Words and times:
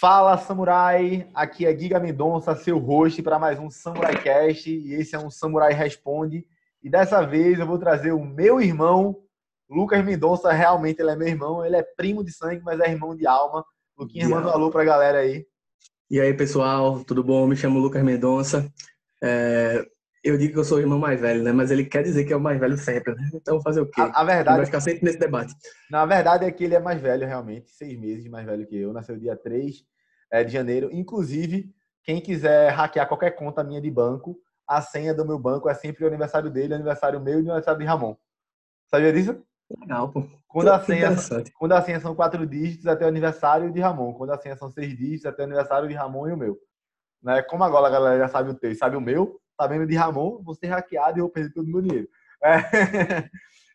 Fala 0.00 0.38
Samurai, 0.38 1.28
aqui 1.34 1.66
é 1.66 1.76
Giga 1.76 1.98
Mendonça, 1.98 2.54
seu 2.54 2.78
host 2.78 3.20
para 3.20 3.36
mais 3.36 3.58
um 3.58 3.68
Samurai 3.68 4.14
Cast 4.22 4.70
e 4.70 4.94
esse 4.94 5.16
é 5.16 5.18
um 5.18 5.28
Samurai 5.28 5.72
Responde. 5.72 6.46
E 6.80 6.88
dessa 6.88 7.26
vez 7.26 7.58
eu 7.58 7.66
vou 7.66 7.80
trazer 7.80 8.12
o 8.12 8.24
meu 8.24 8.60
irmão, 8.60 9.18
Lucas 9.68 10.04
Mendonça. 10.04 10.52
Realmente 10.52 11.00
ele 11.00 11.10
é 11.10 11.16
meu 11.16 11.26
irmão, 11.26 11.66
ele 11.66 11.74
é 11.74 11.82
primo 11.82 12.22
de 12.22 12.30
sangue, 12.30 12.62
mas 12.62 12.78
é 12.78 12.88
irmão 12.88 13.16
de 13.16 13.26
alma. 13.26 13.64
Luquinha, 13.98 14.28
manda 14.28 14.46
um 14.46 14.52
alô 14.52 14.70
pra 14.70 14.84
galera 14.84 15.18
aí. 15.18 15.44
E 16.08 16.20
aí, 16.20 16.32
pessoal, 16.32 17.02
tudo 17.02 17.24
bom? 17.24 17.44
Me 17.48 17.56
chamo 17.56 17.80
Lucas 17.80 18.04
Mendonça. 18.04 18.72
É, 19.20 19.84
eu 20.22 20.36
digo 20.36 20.52
que 20.52 20.58
eu 20.58 20.64
sou 20.64 20.78
o 20.78 20.80
irmão 20.80 20.98
mais 20.98 21.20
velho, 21.20 21.42
né? 21.42 21.52
Mas 21.52 21.70
ele 21.70 21.84
quer 21.84 22.02
dizer 22.02 22.24
que 22.24 22.32
é 22.32 22.36
o 22.36 22.40
mais 22.40 22.58
velho 22.58 22.76
sempre, 22.76 23.14
né? 23.14 23.30
Então 23.34 23.60
fazer 23.60 23.80
o 23.80 23.86
quê? 23.86 24.00
A, 24.00 24.20
a 24.20 24.24
verdade. 24.24 24.48
Ele 24.48 24.56
vai 24.56 24.66
ficar 24.66 24.80
sempre 24.80 25.04
nesse 25.04 25.18
debate. 25.18 25.54
Na 25.90 26.04
verdade 26.04 26.44
é 26.44 26.50
que 26.50 26.64
ele 26.64 26.74
é 26.74 26.80
mais 26.80 27.00
velho, 27.00 27.26
realmente, 27.26 27.70
seis 27.70 27.98
meses 27.98 28.28
mais 28.28 28.44
velho 28.44 28.66
que 28.66 28.76
eu. 28.76 28.92
Nasceu 28.92 29.16
dia 29.16 29.36
3 29.36 29.84
é, 30.32 30.44
de 30.44 30.52
janeiro. 30.52 30.90
Inclusive, 30.92 31.72
quem 32.02 32.20
quiser 32.20 32.70
hackear 32.70 33.06
qualquer 33.06 33.32
conta 33.32 33.62
minha 33.62 33.80
de 33.80 33.90
banco, 33.90 34.38
a 34.66 34.80
senha 34.80 35.14
do 35.14 35.24
meu 35.24 35.38
banco 35.38 35.68
é 35.68 35.74
sempre 35.74 36.04
o 36.04 36.08
aniversário 36.08 36.50
dele, 36.50 36.74
aniversário 36.74 37.20
meu 37.20 37.34
e 37.34 37.42
o 37.42 37.50
aniversário 37.50 37.80
de 37.80 37.86
Ramon. 37.86 38.16
Sabia 38.90 39.12
disso? 39.12 39.42
Legal, 39.80 40.10
pô. 40.10 40.24
Quando 40.46 40.68
a, 40.68 40.80
senha, 40.80 41.10
quando 41.58 41.72
a 41.72 41.82
senha 41.82 42.00
são 42.00 42.14
quatro 42.14 42.46
dígitos, 42.46 42.86
até 42.86 43.04
o 43.04 43.08
aniversário 43.08 43.70
de 43.70 43.80
Ramon. 43.80 44.14
Quando 44.14 44.30
a 44.30 44.38
senha 44.38 44.56
são 44.56 44.70
seis 44.70 44.96
dígitos, 44.96 45.26
até 45.26 45.42
o 45.42 45.46
aniversário 45.46 45.88
de 45.88 45.94
Ramon 45.94 46.28
e 46.28 46.32
o 46.32 46.36
meu. 46.36 46.58
Né? 47.22 47.42
Como 47.42 47.64
agora 47.64 47.86
a 47.86 47.90
galera 47.90 48.18
já 48.18 48.28
sabe 48.28 48.50
o 48.50 48.54
teu 48.54 48.70
e 48.70 48.74
sabe 48.74 48.96
o 48.96 49.00
meu, 49.00 49.38
sabendo 49.60 49.86
de 49.86 49.96
Ramon, 49.96 50.40
vou 50.42 50.54
ser 50.54 50.68
hackeado 50.68 51.18
e 51.18 51.20
vou 51.20 51.30
perder 51.30 51.52
todo 51.52 51.66
o 51.66 51.70
meu 51.70 51.82
dinheiro. 51.82 52.08
É. 52.42 53.28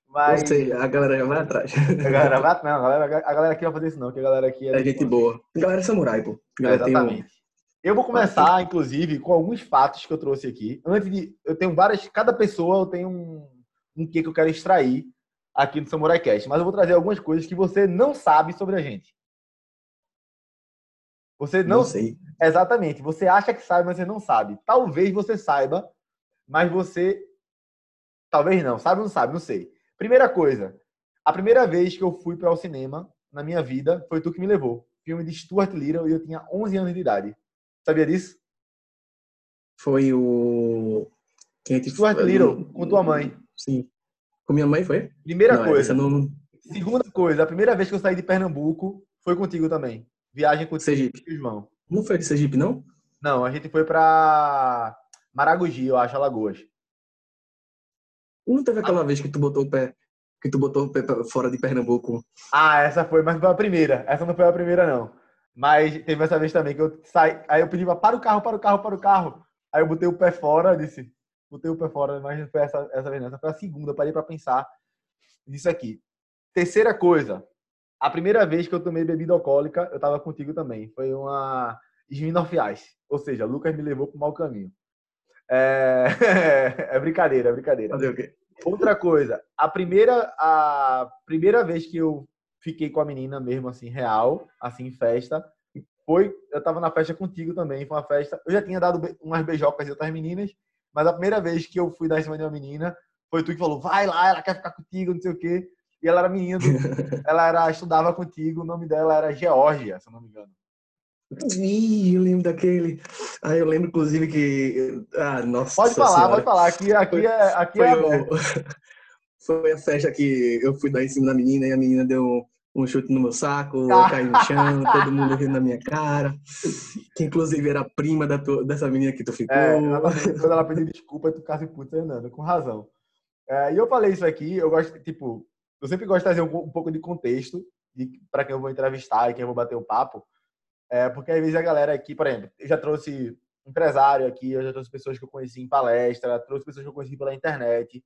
Mas... 0.08 0.48
Seja, 0.48 0.78
a 0.78 0.88
galera 0.88 1.26
vai 1.26 1.40
atrás. 1.40 1.74
A 1.76 2.10
galera 2.10 2.40
vai 2.40 2.64
Não, 2.64 2.86
a 2.86 2.90
galera, 2.90 3.24
a 3.26 3.34
galera 3.34 3.54
aqui 3.54 3.64
vai 3.64 3.74
fazer 3.74 3.88
isso 3.88 4.00
não, 4.00 4.12
que 4.12 4.20
a 4.20 4.24
galera 4.24 4.48
aqui 4.48 4.70
é... 4.70 4.80
é 4.80 4.84
gente 4.84 5.04
boa. 5.04 5.42
A 5.56 5.60
galera 5.60 5.82
é 5.82 5.84
samurai, 5.84 6.22
pô. 6.22 6.40
É, 6.62 6.76
exatamente. 6.76 7.24
Um... 7.24 7.44
Eu 7.84 7.96
vou 7.96 8.04
começar, 8.04 8.62
inclusive, 8.62 9.20
com 9.20 9.34
alguns 9.34 9.62
fatos 9.62 10.06
que 10.06 10.14
eu 10.14 10.18
trouxe 10.18 10.48
aqui. 10.48 10.82
Antes 10.86 11.12
de... 11.12 11.36
Eu 11.44 11.56
tenho 11.56 11.74
várias... 11.74 12.08
Cada 12.08 12.32
pessoa 12.32 12.84
eu 12.84 12.86
tenho 12.86 13.10
um, 13.10 13.50
um 13.98 14.08
que 14.08 14.22
que 14.22 14.30
eu 14.30 14.34
quero 14.34 14.50
extrair 14.50 15.04
aqui 15.54 15.82
do 15.82 15.90
Samurai 15.90 16.20
Cast. 16.20 16.48
Mas 16.48 16.60
eu 16.60 16.64
vou 16.64 16.74
trazer 16.74 16.94
algumas 16.94 17.20
coisas 17.20 17.46
que 17.46 17.56
você 17.56 17.88
não 17.88 18.14
sabe 18.14 18.54
sobre 18.54 18.76
a 18.76 18.82
gente. 18.82 19.14
Você 21.44 21.62
não, 21.62 21.80
não 21.80 21.84
sei. 21.84 22.18
Exatamente. 22.42 23.02
Você 23.02 23.28
acha 23.28 23.54
que 23.54 23.62
sabe, 23.62 23.86
mas 23.86 23.98
você 23.98 24.06
não 24.06 24.18
sabe. 24.18 24.58
Talvez 24.66 25.12
você 25.12 25.38
saiba, 25.38 25.86
mas 26.48 26.72
você 26.72 27.22
talvez 28.32 28.64
não. 28.64 28.80
Sabe 28.80 29.02
ou 29.02 29.08
não 29.08 29.12
sabe? 29.12 29.34
Não 29.34 29.42
sei. 29.42 29.70
Primeira 29.98 30.30
coisa, 30.30 30.74
a 31.26 31.34
primeira 31.34 31.68
vez 31.68 31.98
que 31.98 32.04
eu 32.04 32.14
fui 32.14 32.38
para 32.38 32.50
o 32.50 32.56
cinema 32.56 33.12
na 33.30 33.44
minha 33.44 33.62
vida 33.62 34.06
foi 34.08 34.22
tu 34.22 34.32
que 34.32 34.40
me 34.40 34.48
levou. 34.48 34.88
Filme 35.04 35.22
de 35.22 35.34
Stuart 35.34 35.74
Little 35.74 36.08
e 36.08 36.14
eu 36.14 36.24
tinha 36.24 36.48
11 36.50 36.78
anos 36.78 36.94
de 36.94 37.02
idade. 37.02 37.36
Sabia 37.86 38.06
disso? 38.06 38.38
Foi 39.78 40.14
o. 40.14 41.12
Quem 41.66 41.82
te... 41.82 41.90
Stuart 41.90 42.20
Little, 42.20 42.72
com 42.72 42.88
tua 42.88 43.04
mãe. 43.04 43.38
Sim. 43.58 43.90
Com 44.46 44.54
minha 44.54 44.66
mãe 44.66 44.86
foi? 44.86 45.12
Primeira 45.26 45.58
não, 45.58 45.66
coisa. 45.66 45.94
Não... 45.94 46.30
Segunda 46.62 47.04
coisa, 47.12 47.44
a 47.44 47.48
primeira 47.48 47.76
vez 47.76 47.90
que 47.90 47.96
eu 47.96 48.00
saí 48.00 48.16
de 48.16 48.24
Pernambuco 48.24 49.06
foi 49.22 49.36
contigo 49.36 49.68
também. 49.68 50.08
Viagem 50.34 50.68
com 50.68 50.80
Sergipe. 50.80 51.24
irmão. 51.28 51.68
Não 51.90 52.04
foi 52.04 52.18
de 52.18 52.26
Sergipe, 52.26 52.58
não? 52.58 52.84
Não, 53.22 53.46
a 53.46 53.52
gente 53.52 53.70
foi 53.70 53.86
pra 53.86 54.98
Maragogi, 55.34 55.88
eu 55.88 55.98
acho, 55.98 56.16
Alagoas. 56.16 56.60
Não 58.46 58.64
teve 58.64 58.80
aquela 58.80 59.02
ah. 59.02 59.06
vez 59.06 59.22
que 59.22 59.30
tu 59.30 59.40
botou 59.40 59.64
o 59.64 59.70
pé 59.70 59.96
que 60.44 60.50
tu 60.50 60.60
botou 60.60 60.84
o 60.84 60.92
pé 60.92 61.02
fora 61.32 61.50
de 61.50 61.58
Pernambuco? 61.58 62.22
Ah, 62.52 62.82
essa 62.82 63.06
foi, 63.06 63.24
mas 63.24 63.36
não 63.36 63.42
foi 63.42 63.50
a 63.50 63.56
primeira. 63.56 64.04
Essa 64.06 64.26
não 64.26 64.36
foi 64.36 64.46
a 64.46 64.52
primeira, 64.52 64.86
não. 64.86 65.10
Mas 65.56 66.04
teve 66.04 66.22
essa 66.22 66.38
vez 66.38 66.52
também 66.52 66.76
que 66.76 66.82
eu 66.82 67.00
saí. 67.06 67.42
Aí 67.48 67.62
eu 67.62 67.70
pedi 67.70 67.86
para 67.86 68.18
o 68.18 68.20
carro, 68.20 68.42
para 68.42 68.58
o 68.58 68.60
carro, 68.60 68.80
para 68.80 68.96
o 68.96 69.00
carro. 69.00 69.46
Aí 69.72 69.82
eu 69.82 69.88
botei 69.88 70.06
o 70.06 70.18
pé 70.18 70.32
fora, 70.32 70.76
disse, 70.76 71.10
botei 71.50 71.72
o 71.72 71.78
pé 71.78 71.88
fora, 71.88 72.20
mas 72.20 72.38
não 72.38 72.48
foi 72.50 72.60
essa, 72.60 72.90
essa 72.92 73.10
vez, 73.10 73.22
não. 73.22 73.30
Essa 73.30 73.40
foi 73.40 73.50
a 73.52 73.54
segunda. 73.54 73.92
Eu 73.92 73.96
parei 73.96 74.12
para 74.12 74.22
pensar 74.22 74.68
nisso 75.48 75.70
aqui. 75.70 76.02
Terceira 76.54 76.94
coisa. 76.94 77.42
A 78.04 78.10
primeira 78.10 78.46
vez 78.46 78.68
que 78.68 78.76
eu 78.76 78.84
tomei 78.84 79.06
bebida 79.06 79.32
alcoólica, 79.32 79.90
eu 79.94 79.98
tava 79.98 80.20
contigo 80.20 80.54
também. 80.54 80.90
Foi 80.90 81.14
uma 81.14 81.80
Smirnoff 82.12 82.54
Ice. 82.74 82.84
Ou 83.08 83.18
seja, 83.18 83.46
Lucas 83.46 83.74
me 83.74 83.82
levou 83.82 84.08
pro 84.08 84.20
mau 84.20 84.34
caminho. 84.34 84.70
É, 85.50 86.08
é 86.92 87.00
brincadeira, 87.00 87.48
é 87.48 87.54
brincadeira. 87.54 87.94
Fazer 87.94 88.10
o 88.10 88.14
quê? 88.14 88.36
Outra 88.66 88.94
coisa, 88.94 89.42
a 89.58 89.70
primeira, 89.70 90.34
a 90.38 91.10
primeira 91.26 91.64
vez 91.64 91.86
que 91.86 91.96
eu 91.96 92.28
fiquei 92.62 92.90
com 92.90 93.00
a 93.00 93.06
menina 93.06 93.40
mesmo, 93.40 93.70
assim, 93.70 93.88
real, 93.88 94.50
assim, 94.60 94.88
em 94.88 94.92
festa, 94.92 95.42
foi, 96.06 96.36
eu 96.52 96.62
tava 96.62 96.82
na 96.82 96.92
festa 96.92 97.14
contigo 97.14 97.54
também, 97.54 97.86
foi 97.86 97.96
uma 97.96 98.04
festa, 98.06 98.38
eu 98.46 98.52
já 98.52 98.62
tinha 98.62 98.82
dado 98.82 99.18
umas 99.22 99.46
beijocas 99.46 99.86
de 99.86 99.92
outras 99.92 100.12
meninas, 100.12 100.52
mas 100.94 101.08
a 101.08 101.14
primeira 101.14 101.40
vez 101.40 101.68
que 101.68 101.80
eu 101.80 101.90
fui 101.92 102.10
dar 102.10 102.20
em 102.20 102.24
cima 102.24 102.38
de 102.38 102.44
uma 102.44 102.52
menina, 102.52 102.94
foi 103.30 103.44
tu 103.44 103.54
que 103.54 103.58
falou, 103.58 103.80
vai 103.80 104.06
lá, 104.06 104.28
ela 104.28 104.42
quer 104.42 104.58
ficar 104.58 104.72
contigo, 104.72 105.14
não 105.14 105.22
sei 105.22 105.32
o 105.32 105.40
quê. 105.40 105.70
E 106.04 106.08
ela 106.08 106.20
era 106.20 106.30
menina, 106.30 106.60
ela 107.26 107.48
era, 107.48 107.72
estudava 107.72 108.14
contigo, 108.14 108.62
o 108.62 108.66
nome 108.66 108.86
dela 108.86 109.16
era 109.16 109.34
Geórgia, 109.34 109.98
se 110.02 110.10
eu 110.10 110.12
não 110.12 110.20
me 110.20 110.28
engano. 110.28 110.52
Ih, 111.58 112.14
eu 112.14 112.22
lembro 112.22 112.44
daquele. 112.44 113.02
Ah, 113.42 113.56
eu 113.56 113.66
lembro, 113.66 113.88
inclusive, 113.88 114.28
que. 114.28 115.04
Ah, 115.16 115.42
nossa. 115.42 115.76
Pode 115.76 115.96
falar, 115.96 116.16
senhora. 116.16 116.32
pode 116.34 116.44
falar. 116.44 116.68
Aqui, 116.68 116.94
aqui 116.94 117.16
foi, 117.16 117.26
é. 117.26 117.54
Aqui 117.56 117.78
foi, 117.78 117.88
é 117.88 117.96
o... 117.96 118.28
foi 119.48 119.72
a 119.72 119.78
festa 119.78 120.12
que 120.12 120.60
eu 120.62 120.74
fui 120.76 120.92
dar 120.92 121.04
em 121.04 121.08
cima 121.08 121.28
da 121.28 121.34
menina 121.34 121.66
e 121.66 121.72
a 121.72 121.78
menina 121.78 122.06
deu 122.06 122.46
um 122.76 122.86
chute 122.86 123.12
no 123.12 123.22
meu 123.22 123.32
saco, 123.32 123.92
ah. 123.92 124.10
caiu 124.10 124.32
no 124.32 124.44
chão, 124.44 124.84
todo 124.84 125.12
mundo 125.12 125.36
rindo 125.36 125.54
na 125.54 125.60
minha 125.60 125.80
cara. 125.80 126.36
Que 127.16 127.24
inclusive 127.24 127.68
era 127.70 127.84
prima 127.84 128.28
da 128.28 128.38
dessa 128.38 128.90
menina 128.90 129.14
que 129.14 129.24
tu 129.24 129.32
ficou. 129.32 129.56
É, 129.56 129.80
quando 130.40 130.52
ela 130.52 130.66
pediu 130.66 130.86
desculpa, 130.86 131.32
tu 131.32 131.40
ficasse 131.40 131.66
puto, 131.66 131.92
Fernando, 131.92 132.30
com 132.30 132.42
razão. 132.42 132.88
É, 133.48 133.74
e 133.74 133.78
eu 133.78 133.88
falei 133.88 134.12
isso 134.12 134.26
aqui, 134.26 134.58
eu 134.58 134.70
gosto, 134.70 134.98
tipo, 135.00 135.46
eu 135.84 135.88
sempre 135.90 136.06
gosto 136.06 136.20
de 136.20 136.24
trazer 136.24 136.42
um, 136.42 136.64
um 136.64 136.72
pouco 136.72 136.90
de 136.90 137.00
contexto 137.00 137.62
para 138.32 138.46
quem 138.46 138.56
eu 138.56 138.60
vou 138.60 138.70
entrevistar 138.70 139.30
e 139.30 139.34
quem 139.34 139.42
eu 139.42 139.48
vou 139.48 139.56
bater 139.56 139.76
o 139.76 139.84
papo. 139.84 140.26
É, 140.90 141.10
porque 141.10 141.32
às 141.32 141.40
vezes 141.40 141.56
a 141.56 141.62
galera 141.62 141.94
aqui, 141.94 142.16
por 142.16 142.26
exemplo, 142.26 142.50
eu 142.58 142.68
já 142.68 142.78
trouxe 142.78 143.38
empresário 143.66 144.26
aqui, 144.26 144.52
eu 144.52 144.64
já 144.64 144.72
trouxe 144.72 144.90
pessoas 144.90 145.20
que 145.20 145.26
eu 145.26 145.30
conheci 145.30 145.62
em 145.62 145.68
palestra, 145.68 146.40
trouxe 146.40 146.66
pessoas 146.66 146.84
que 146.84 146.90
eu 146.90 146.94
conheci 146.94 147.18
pela 147.18 147.34
internet. 147.34 148.04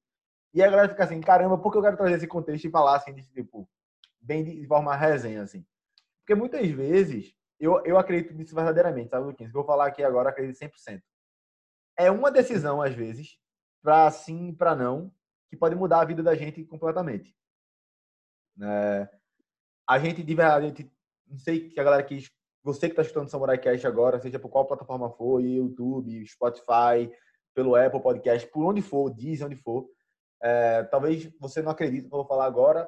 E 0.53 0.63
a 0.63 0.69
galera 0.69 0.89
fica 0.89 1.03
assim, 1.03 1.21
caramba, 1.21 1.57
por 1.57 1.71
que 1.71 1.77
eu 1.77 1.81
quero 1.83 1.97
trazer 1.97 2.15
esse 2.15 2.27
contexto 2.27 2.65
e 2.65 2.71
falar 2.71 2.97
assim, 2.97 3.13
de, 3.13 3.21
tipo, 3.29 3.69
bem 4.19 4.43
de, 4.43 4.59
de 4.59 4.65
forma 4.67 4.95
resenha, 4.95 5.43
assim? 5.43 5.63
Porque 6.21 6.33
muitas 6.33 6.67
vezes, 6.69 7.35
eu, 7.59 7.79
eu 7.85 7.97
acredito 7.99 8.33
nisso 8.33 8.55
verdadeiramente, 8.55 9.09
sabe, 9.09 9.27
Luquinhas? 9.27 9.51
Que 9.51 9.57
eu 9.57 9.61
vou 9.61 9.67
falar 9.67 9.85
aqui 9.85 10.03
agora, 10.03 10.29
acredito 10.29 10.57
100%. 10.57 11.01
É 11.95 12.09
uma 12.09 12.31
decisão, 12.31 12.81
às 12.81 12.95
vezes, 12.95 13.37
para 13.83 14.09
sim 14.09 14.49
e 14.49 14.53
para 14.53 14.75
não, 14.75 15.11
que 15.49 15.55
pode 15.55 15.75
mudar 15.75 16.01
a 16.01 16.05
vida 16.05 16.23
da 16.23 16.35
gente 16.35 16.63
completamente. 16.63 17.35
É, 18.61 19.09
a 19.87 19.99
gente, 19.99 20.23
de 20.23 20.35
verdade, 20.35 20.65
a 20.65 20.69
gente, 20.69 20.91
não 21.27 21.37
sei 21.37 21.69
que 21.69 21.79
a 21.79 21.83
galera 21.83 22.03
que 22.03 22.23
você 22.63 22.87
que 22.87 22.93
está 22.93 23.01
escutando 23.01 23.29
Samurai 23.29 23.57
Cast 23.57 23.87
agora, 23.87 24.19
seja 24.19 24.37
por 24.37 24.49
qual 24.49 24.65
plataforma 24.65 25.09
for, 25.11 25.39
YouTube, 25.39 26.25
Spotify, 26.27 27.09
pelo 27.55 27.75
Apple 27.75 28.01
Podcast, 28.01 28.47
por 28.51 28.65
onde 28.65 28.81
for, 28.81 29.09
diz 29.13 29.41
onde 29.41 29.55
for, 29.55 29.87
é, 30.41 30.83
talvez 30.83 31.31
você 31.39 31.61
não 31.61 31.71
acredite 31.71 32.03
no 32.03 32.09
que 32.09 32.15
eu 32.15 32.19
vou 32.19 32.27
falar 32.27 32.45
agora. 32.45 32.87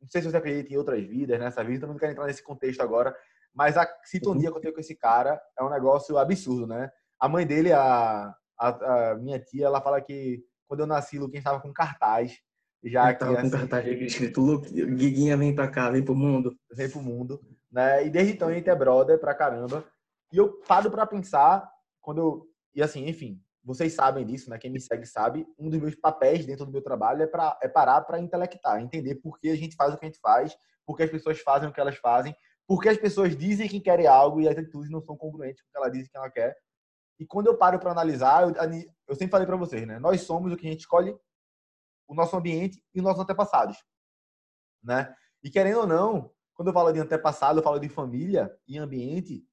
Não 0.00 0.08
sei 0.08 0.22
se 0.22 0.30
você 0.30 0.36
acredita 0.36 0.72
em 0.72 0.76
outras 0.76 1.04
vidas, 1.04 1.38
nessa 1.38 1.64
vida, 1.64 1.80
também 1.80 1.94
não 1.94 1.98
quero 1.98 2.12
entrar 2.12 2.26
nesse 2.26 2.42
contexto 2.42 2.80
agora, 2.80 3.16
mas 3.54 3.76
a 3.76 3.86
sintonia 4.04 4.50
que 4.50 4.56
eu 4.56 4.60
tenho 4.60 4.74
com 4.74 4.80
esse 4.80 4.94
cara 4.94 5.40
é 5.58 5.64
um 5.64 5.70
negócio 5.70 6.16
absurdo, 6.18 6.66
né? 6.66 6.90
A 7.18 7.28
mãe 7.28 7.46
dele, 7.46 7.72
a, 7.72 8.34
a, 8.58 9.10
a 9.10 9.14
minha 9.16 9.40
tia, 9.40 9.66
ela 9.66 9.80
fala 9.80 10.00
que 10.00 10.44
quando 10.68 10.80
eu 10.80 10.86
nasci, 10.86 11.18
Luquinha 11.18 11.38
estava 11.38 11.60
com 11.60 11.72
cartaz. 11.72 12.38
Já 12.86 13.12
que, 13.12 13.20
tava 13.20 13.34
com 13.34 13.40
assim, 13.40 13.50
cartaz 13.50 13.86
escrito, 13.86 14.60
Guiguinha 14.60 15.36
vem 15.36 15.54
pra 15.54 15.68
cá, 15.68 15.90
vem 15.90 16.04
pro 16.04 16.14
mundo. 16.14 16.56
Vem 16.72 16.88
pro 16.88 17.02
mundo. 17.02 17.40
Né? 17.70 18.06
E 18.06 18.10
desde 18.10 18.32
então 18.32 18.48
a 18.48 18.54
gente 18.54 18.70
é 18.70 18.74
brother 18.74 19.18
pra 19.18 19.34
caramba. 19.34 19.84
E 20.32 20.36
eu 20.36 20.60
paro 20.66 20.90
pra 20.90 21.06
pensar, 21.06 21.68
quando 22.00 22.18
eu. 22.18 22.46
E 22.74 22.82
assim, 22.82 23.08
enfim, 23.08 23.40
vocês 23.64 23.92
sabem 23.94 24.24
disso, 24.24 24.48
né? 24.48 24.58
Quem 24.58 24.70
me 24.70 24.80
segue 24.80 25.06
sabe. 25.06 25.46
Um 25.58 25.68
dos 25.68 25.80
meus 25.80 25.94
papéis 25.96 26.46
dentro 26.46 26.64
do 26.64 26.70
meu 26.70 26.82
trabalho 26.82 27.22
é, 27.22 27.26
pra, 27.26 27.58
é 27.60 27.68
parar 27.68 28.00
para 28.02 28.20
intelectar, 28.20 28.80
entender 28.80 29.16
por 29.16 29.38
que 29.40 29.48
a 29.48 29.56
gente 29.56 29.74
faz 29.74 29.92
o 29.92 29.98
que 29.98 30.04
a 30.04 30.08
gente 30.08 30.20
faz, 30.20 30.56
por 30.86 30.96
que 30.96 31.02
as 31.02 31.10
pessoas 31.10 31.40
fazem 31.40 31.68
o 31.68 31.72
que 31.72 31.80
elas 31.80 31.96
fazem, 31.96 32.34
por 32.66 32.80
que 32.80 32.88
as 32.88 32.96
pessoas 32.96 33.36
dizem 33.36 33.68
que 33.68 33.80
querem 33.80 34.06
algo 34.06 34.40
e 34.40 34.48
as 34.48 34.56
atitudes 34.56 34.90
não 34.90 35.00
são 35.00 35.16
congruentes 35.16 35.62
com 35.62 35.68
o 35.68 35.72
que 35.72 35.78
ela 35.78 35.88
diz 35.88 36.08
que 36.08 36.16
ela 36.16 36.30
quer. 36.30 36.56
E 37.18 37.26
quando 37.26 37.48
eu 37.48 37.56
paro 37.56 37.78
para 37.78 37.90
analisar, 37.90 38.42
eu, 38.42 38.54
eu 39.08 39.14
sempre 39.14 39.32
falei 39.32 39.46
para 39.46 39.56
vocês, 39.56 39.86
né? 39.86 39.98
Nós 39.98 40.20
somos 40.20 40.52
o 40.52 40.56
que 40.56 40.66
a 40.66 40.70
gente 40.70 40.80
escolhe, 40.80 41.16
o 42.06 42.14
nosso 42.14 42.36
ambiente 42.36 42.82
e 42.94 42.98
os 42.98 43.04
nossos 43.04 43.22
antepassados, 43.22 43.76
né? 44.82 45.14
E 45.42 45.50
querendo 45.50 45.80
ou 45.80 45.86
não, 45.86 46.30
quando 46.54 46.68
eu 46.68 46.74
falo 46.74 46.92
de 46.92 47.00
antepassado, 47.00 47.58
eu 47.58 47.62
falo 47.62 47.78
de 47.78 47.88
família 47.88 48.50
e 48.66 48.78
ambiente. 48.78 49.46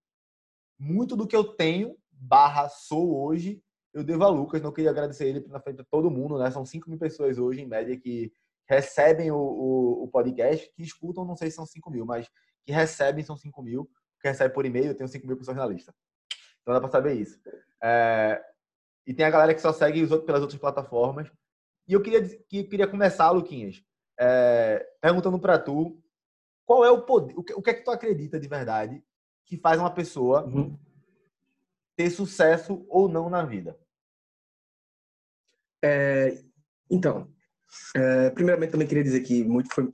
Muito 0.80 1.16
do 1.16 1.28
que 1.28 1.36
eu 1.36 1.44
tenho, 1.44 1.98
barra 2.12 2.70
sou 2.70 3.24
hoje, 3.24 3.62
eu 3.94 4.04
devo 4.04 4.24
a 4.24 4.30
Lucas. 4.30 4.62
Não 4.62 4.72
queria 4.72 4.90
agradecer 4.90 5.28
ele 5.28 5.48
na 5.48 5.60
frente 5.60 5.78
de 5.78 5.84
todo 5.84 6.10
mundo, 6.10 6.38
né? 6.38 6.50
São 6.50 6.66
5 6.66 6.90
mil 6.90 6.98
pessoas 6.98 7.38
hoje, 7.38 7.62
em 7.62 7.68
média, 7.68 8.00
que 8.00 8.32
recebem 8.68 9.32
o, 9.32 9.38
o, 9.38 10.04
o, 10.04 10.08
podcast, 10.08 10.72
que 10.74 10.82
escutam, 10.82 11.26
não 11.26 11.36
sei 11.36 11.50
se 11.50 11.58
são 11.58 11.66
5 11.66 11.92
mil, 11.92 12.06
mas 12.06 12.30
que 12.66 12.72
recebem 12.72 13.24
são 13.24 13.36
5 13.36 13.62
mil. 13.62 13.90
que 14.22 14.28
recebe 14.30 14.54
por 14.54 14.66
e-mail, 14.66 14.88
eu 14.88 14.96
tenho 14.96 15.08
5 15.08 15.28
mil 15.28 15.38
pessoas 15.38 15.58
na 15.58 15.66
lista. 15.66 15.94
Então 16.62 16.74
dá 16.74 16.80
para 16.80 16.90
saber 16.90 17.14
isso. 17.16 17.38
É, 17.84 18.42
e 19.06 19.14
tem 19.14 19.26
a 19.26 19.30
galera 19.30 19.54
que 19.54 19.62
só 19.62 19.74
segue 19.74 20.02
os 20.02 20.12
outros, 20.12 20.26
pelas 20.26 20.42
outras 20.42 20.60
plataformas. 20.60 21.30
E 21.88 21.94
eu 21.94 22.02
queria, 22.02 22.24
que, 22.48 22.64
queria 22.64 22.88
começar, 22.88 23.30
Luquinhas, 23.32 23.84
é, 24.20 24.86
perguntando 25.02 25.40
para 25.40 25.60
tu 25.60 26.02
qual 26.66 26.86
é 26.86 26.92
o 26.92 27.02
poder, 27.02 27.38
o 27.38 27.44
que, 27.44 27.54
o 27.54 27.62
que 27.62 27.70
é 27.70 27.74
que 27.74 27.84
tu 27.84 27.92
acredita 27.92 28.40
de 28.40 28.48
verdade 28.48 29.04
que 29.46 29.58
faz 29.58 29.80
uma 29.80 29.94
pessoa 29.94 30.46
uhum. 30.46 30.78
ter 31.96 32.10
sucesso 32.10 32.86
ou 32.88 33.10
não 33.10 33.30
na 33.30 33.44
vida? 33.44 33.78
É, 35.84 36.42
então, 36.90 37.30
é, 37.96 38.30
primeiramente 38.30 38.72
também 38.72 38.88
queria 38.88 39.04
dizer 39.04 39.22
que 39.22 39.44
muito 39.44 39.74
foi 39.74 39.90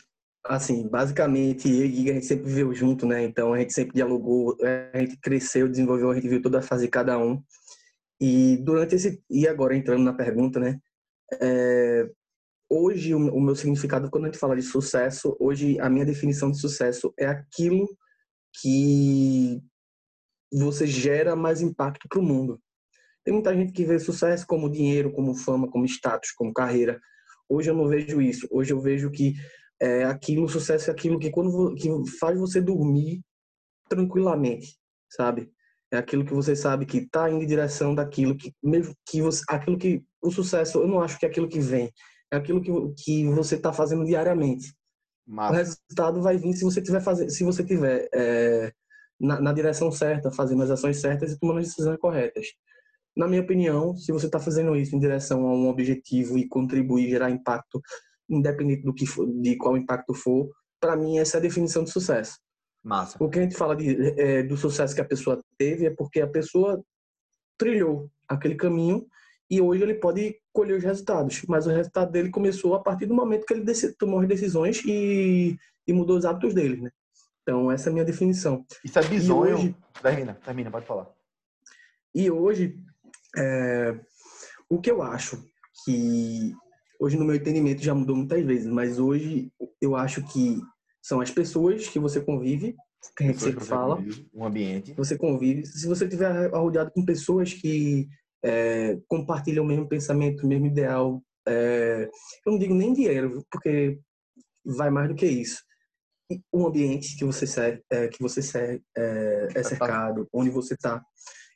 assim, 0.46 0.88
basicamente 0.88 1.68
eu 1.68 1.86
e 1.86 1.96
Giga 1.96 2.12
a 2.12 2.14
gente 2.16 2.26
sempre 2.26 2.46
viveu 2.46 2.74
junto, 2.74 3.06
né? 3.06 3.24
Então 3.24 3.54
a 3.54 3.60
gente 3.60 3.74
sempre 3.74 3.96
dialogou, 3.96 4.58
a 4.94 4.98
gente 5.00 5.18
cresceu, 5.18 5.68
desenvolveu, 5.68 6.12
a 6.12 6.16
gente 6.16 6.28
viu 6.28 6.42
toda 6.42 6.60
a 6.60 6.62
fase 6.62 6.86
de 6.86 6.92
cada 6.92 7.18
um. 7.18 7.44
E 8.20 8.58
durante 8.58 8.96
esse 8.96 9.24
e 9.30 9.48
agora 9.48 9.76
entrando 9.76 10.04
na 10.04 10.14
pergunta, 10.14 10.60
né? 10.60 10.80
É, 11.42 12.10
hoje 12.70 13.14
o, 13.14 13.18
o 13.18 13.42
meu 13.42 13.56
significado 13.56 14.10
quando 14.10 14.26
a 14.26 14.28
gente 14.28 14.40
fala 14.40 14.56
de 14.56 14.62
sucesso, 14.62 15.36
hoje 15.40 15.80
a 15.80 15.90
minha 15.90 16.06
definição 16.06 16.52
de 16.52 16.60
sucesso 16.60 17.14
é 17.18 17.26
aquilo 17.26 17.88
que 18.62 19.62
você 20.52 20.88
gera 20.88 21.36
mais 21.36 21.62
impacto 21.62 22.08
para 22.10 22.20
o 22.20 22.24
mundo. 22.24 22.60
Tem 23.24 23.34
muita 23.34 23.54
gente 23.54 23.74
que 23.74 23.86
vê 23.86 24.00
sucesso 24.00 24.46
como 24.48 24.72
dinheiro, 24.72 25.12
como 25.12 25.36
fama, 25.36 25.70
como 25.70 25.86
status, 25.86 26.32
como 26.32 26.54
carreira. 26.54 27.00
Hoje 27.48 27.70
eu 27.70 27.76
não 27.76 27.88
vejo 27.88 28.22
isso. 28.22 28.48
Hoje 28.50 28.74
eu 28.74 28.80
vejo 28.80 29.12
que 29.12 29.34
é 29.80 30.04
aquilo, 30.04 30.50
sucesso 30.50 30.90
é 30.90 30.94
aquilo 30.94 31.20
que 31.20 31.30
quando 31.30 31.74
que 31.76 31.90
faz 32.20 32.40
você 32.40 32.60
dormir 32.60 33.22
tranquilamente, 33.88 34.78
sabe? 35.10 35.52
É 35.92 35.98
aquilo 35.98 36.24
que 36.24 36.34
você 36.34 36.56
sabe 36.56 36.86
que 36.86 37.00
está 37.00 37.30
indo 37.30 37.44
em 37.44 37.48
direção 37.48 37.96
daquilo 37.96 38.38
que 38.38 38.54
mesmo 38.62 38.94
que 39.08 39.22
você, 39.22 39.44
aquilo 39.50 39.78
que 39.78 40.04
o 40.22 40.32
sucesso, 40.32 40.80
eu 40.80 40.88
não 40.88 41.02
acho 41.02 41.18
que 41.18 41.26
é 41.26 41.30
aquilo 41.30 41.48
que 41.48 41.60
vem, 41.60 41.92
é 42.32 42.38
aquilo 42.38 42.62
que, 42.62 42.72
que 43.04 43.26
você 43.30 43.56
está 43.56 43.74
fazendo 43.74 44.06
diariamente. 44.06 44.74
Massa. 45.26 45.54
O 45.54 45.56
resultado 45.56 46.22
vai 46.22 46.38
vir 46.38 46.54
se 46.54 46.64
você 46.64 46.82
tiver 46.82 47.02
fazer, 47.02 47.30
se 47.30 47.44
você 47.44 47.64
tiver 47.64 48.10
é, 48.14 48.72
na, 49.20 49.40
na, 49.40 49.54
direção 49.54 49.92
certa, 49.92 50.32
fazendo 50.32 50.64
as 50.64 50.72
ações 50.72 51.00
certas 51.00 51.32
e 51.32 51.40
tomando 51.40 51.60
as 51.60 51.68
decisões 51.68 52.00
corretas. 52.00 52.48
Na 53.16 53.28
minha 53.28 53.42
opinião, 53.42 53.96
se 53.96 54.12
você 54.12 54.28
está 54.28 54.40
fazendo 54.40 54.76
isso 54.76 54.96
em 54.96 55.00
direção 55.00 55.46
a 55.48 55.54
um 55.54 55.68
objetivo 55.68 56.38
e 56.38 56.48
contribuir, 56.48 57.10
gerar 57.10 57.30
impacto, 57.30 57.82
independente 58.30 58.84
do 58.84 58.94
que 58.94 59.06
for, 59.06 59.28
de 59.28 59.56
qual 59.58 59.78
impacto 59.78 60.14
for, 60.14 60.50
para 60.80 60.96
mim 60.96 61.20
essa 61.20 61.38
é 61.38 61.40
a 61.40 61.42
definição 61.42 61.84
de 61.84 61.92
sucesso. 61.92 62.40
Massa. 62.84 63.22
O 63.22 63.30
que 63.30 63.40
a 63.40 63.42
gente 63.42 63.56
fala 63.56 63.76
de, 63.76 64.20
é, 64.20 64.44
do 64.44 64.56
sucesso 64.56 64.96
que 64.96 65.02
a 65.02 65.06
pessoa 65.06 65.42
teve 65.58 65.86
é 65.86 65.90
porque 65.90 66.22
a 66.22 66.28
pessoa 66.28 66.84
trilhou 67.58 68.10
aquele 68.28 68.56
caminho 68.56 69.06
e 69.50 69.60
hoje 69.60 69.84
ele 69.84 69.96
pode 69.96 70.40
colher 70.54 70.78
os 70.78 70.84
resultados. 70.84 71.44
Mas 71.48 71.68
o 71.68 71.72
resultado 71.72 72.12
dele 72.12 72.30
começou 72.30 72.76
a 72.76 72.80
partir 72.80 73.06
do 73.06 73.14
momento 73.14 73.46
que 73.46 73.54
ele 73.54 73.66
tomou 73.98 74.20
as 74.20 74.28
decisões 74.28 74.82
e, 74.86 75.58
e 75.88 75.94
mudou 75.94 76.18
os 76.18 76.26
hábitos 76.26 76.54
dele, 76.54 76.82
né? 76.82 76.92
Então, 77.42 77.72
essa 77.72 77.90
é 77.90 77.92
a 77.92 77.94
minha 77.94 78.06
definição. 78.06 78.66
Isso 78.84 79.00
é 79.00 79.04
bizonho. 79.04 79.56
Hoje... 79.56 79.76
Termina, 80.02 80.36
termina, 80.36 80.72
pode 80.72 80.86
falar. 80.86 81.10
E 82.14 82.30
hoje, 82.30 82.80
é... 83.36 84.00
o 84.70 84.80
que 84.80 84.92
eu 84.92 85.02
acho 85.02 85.44
que 85.84 86.54
hoje 87.00 87.18
no 87.18 87.26
meu 87.26 87.36
entendimento 87.36 87.82
já 87.82 87.96
mudou 87.96 88.16
muitas 88.16 88.44
vezes, 88.46 88.68
mas 88.68 89.00
hoje 89.00 89.52
eu 89.82 89.96
acho 89.96 90.22
que 90.28 90.62
são 91.02 91.22
as 91.22 91.32
pessoas 91.32 91.88
que 91.88 92.00
você 92.00 92.22
convive, 92.22 92.76
que 93.16 93.24
a 93.24 93.28
gente 93.28 93.42
sempre 93.42 93.64
fala, 93.64 93.96
convive, 93.96 94.28
um 94.34 94.46
ambiente. 94.46 94.94
Você 94.94 95.18
convive. 95.18 95.66
Se 95.66 95.88
você 95.88 96.06
estiver 96.06 96.50
rodeado 96.52 96.92
com 96.92 97.06
pessoas 97.06 97.54
que 97.54 98.08
é, 98.44 98.98
compartilham 99.08 99.64
o 99.64 99.68
mesmo 99.68 99.88
pensamento, 99.88 100.46
o 100.46 100.48
mesmo 100.48 100.68
ideal, 100.68 101.22
é, 101.48 102.10
eu 102.46 102.52
não 102.52 102.60
digo 102.60 102.74
nem 102.74 102.94
dinheiro, 102.94 103.44
porque 103.52 104.00
vai 104.66 104.90
mais 104.90 105.10
do 105.10 105.16
que 105.16 105.26
isso. 105.26 105.64
Um 106.54 106.68
ambiente 106.68 107.18
que 107.18 107.26
você 107.26 107.48
serve, 107.48 107.82
é, 107.90 108.08
que 108.08 108.22
você 108.22 108.42
serve, 108.42 108.84
é, 108.96 109.48
é 109.56 109.64
cercado, 109.64 110.28
onde 110.32 110.50
você 110.50 110.76
está, 110.76 111.02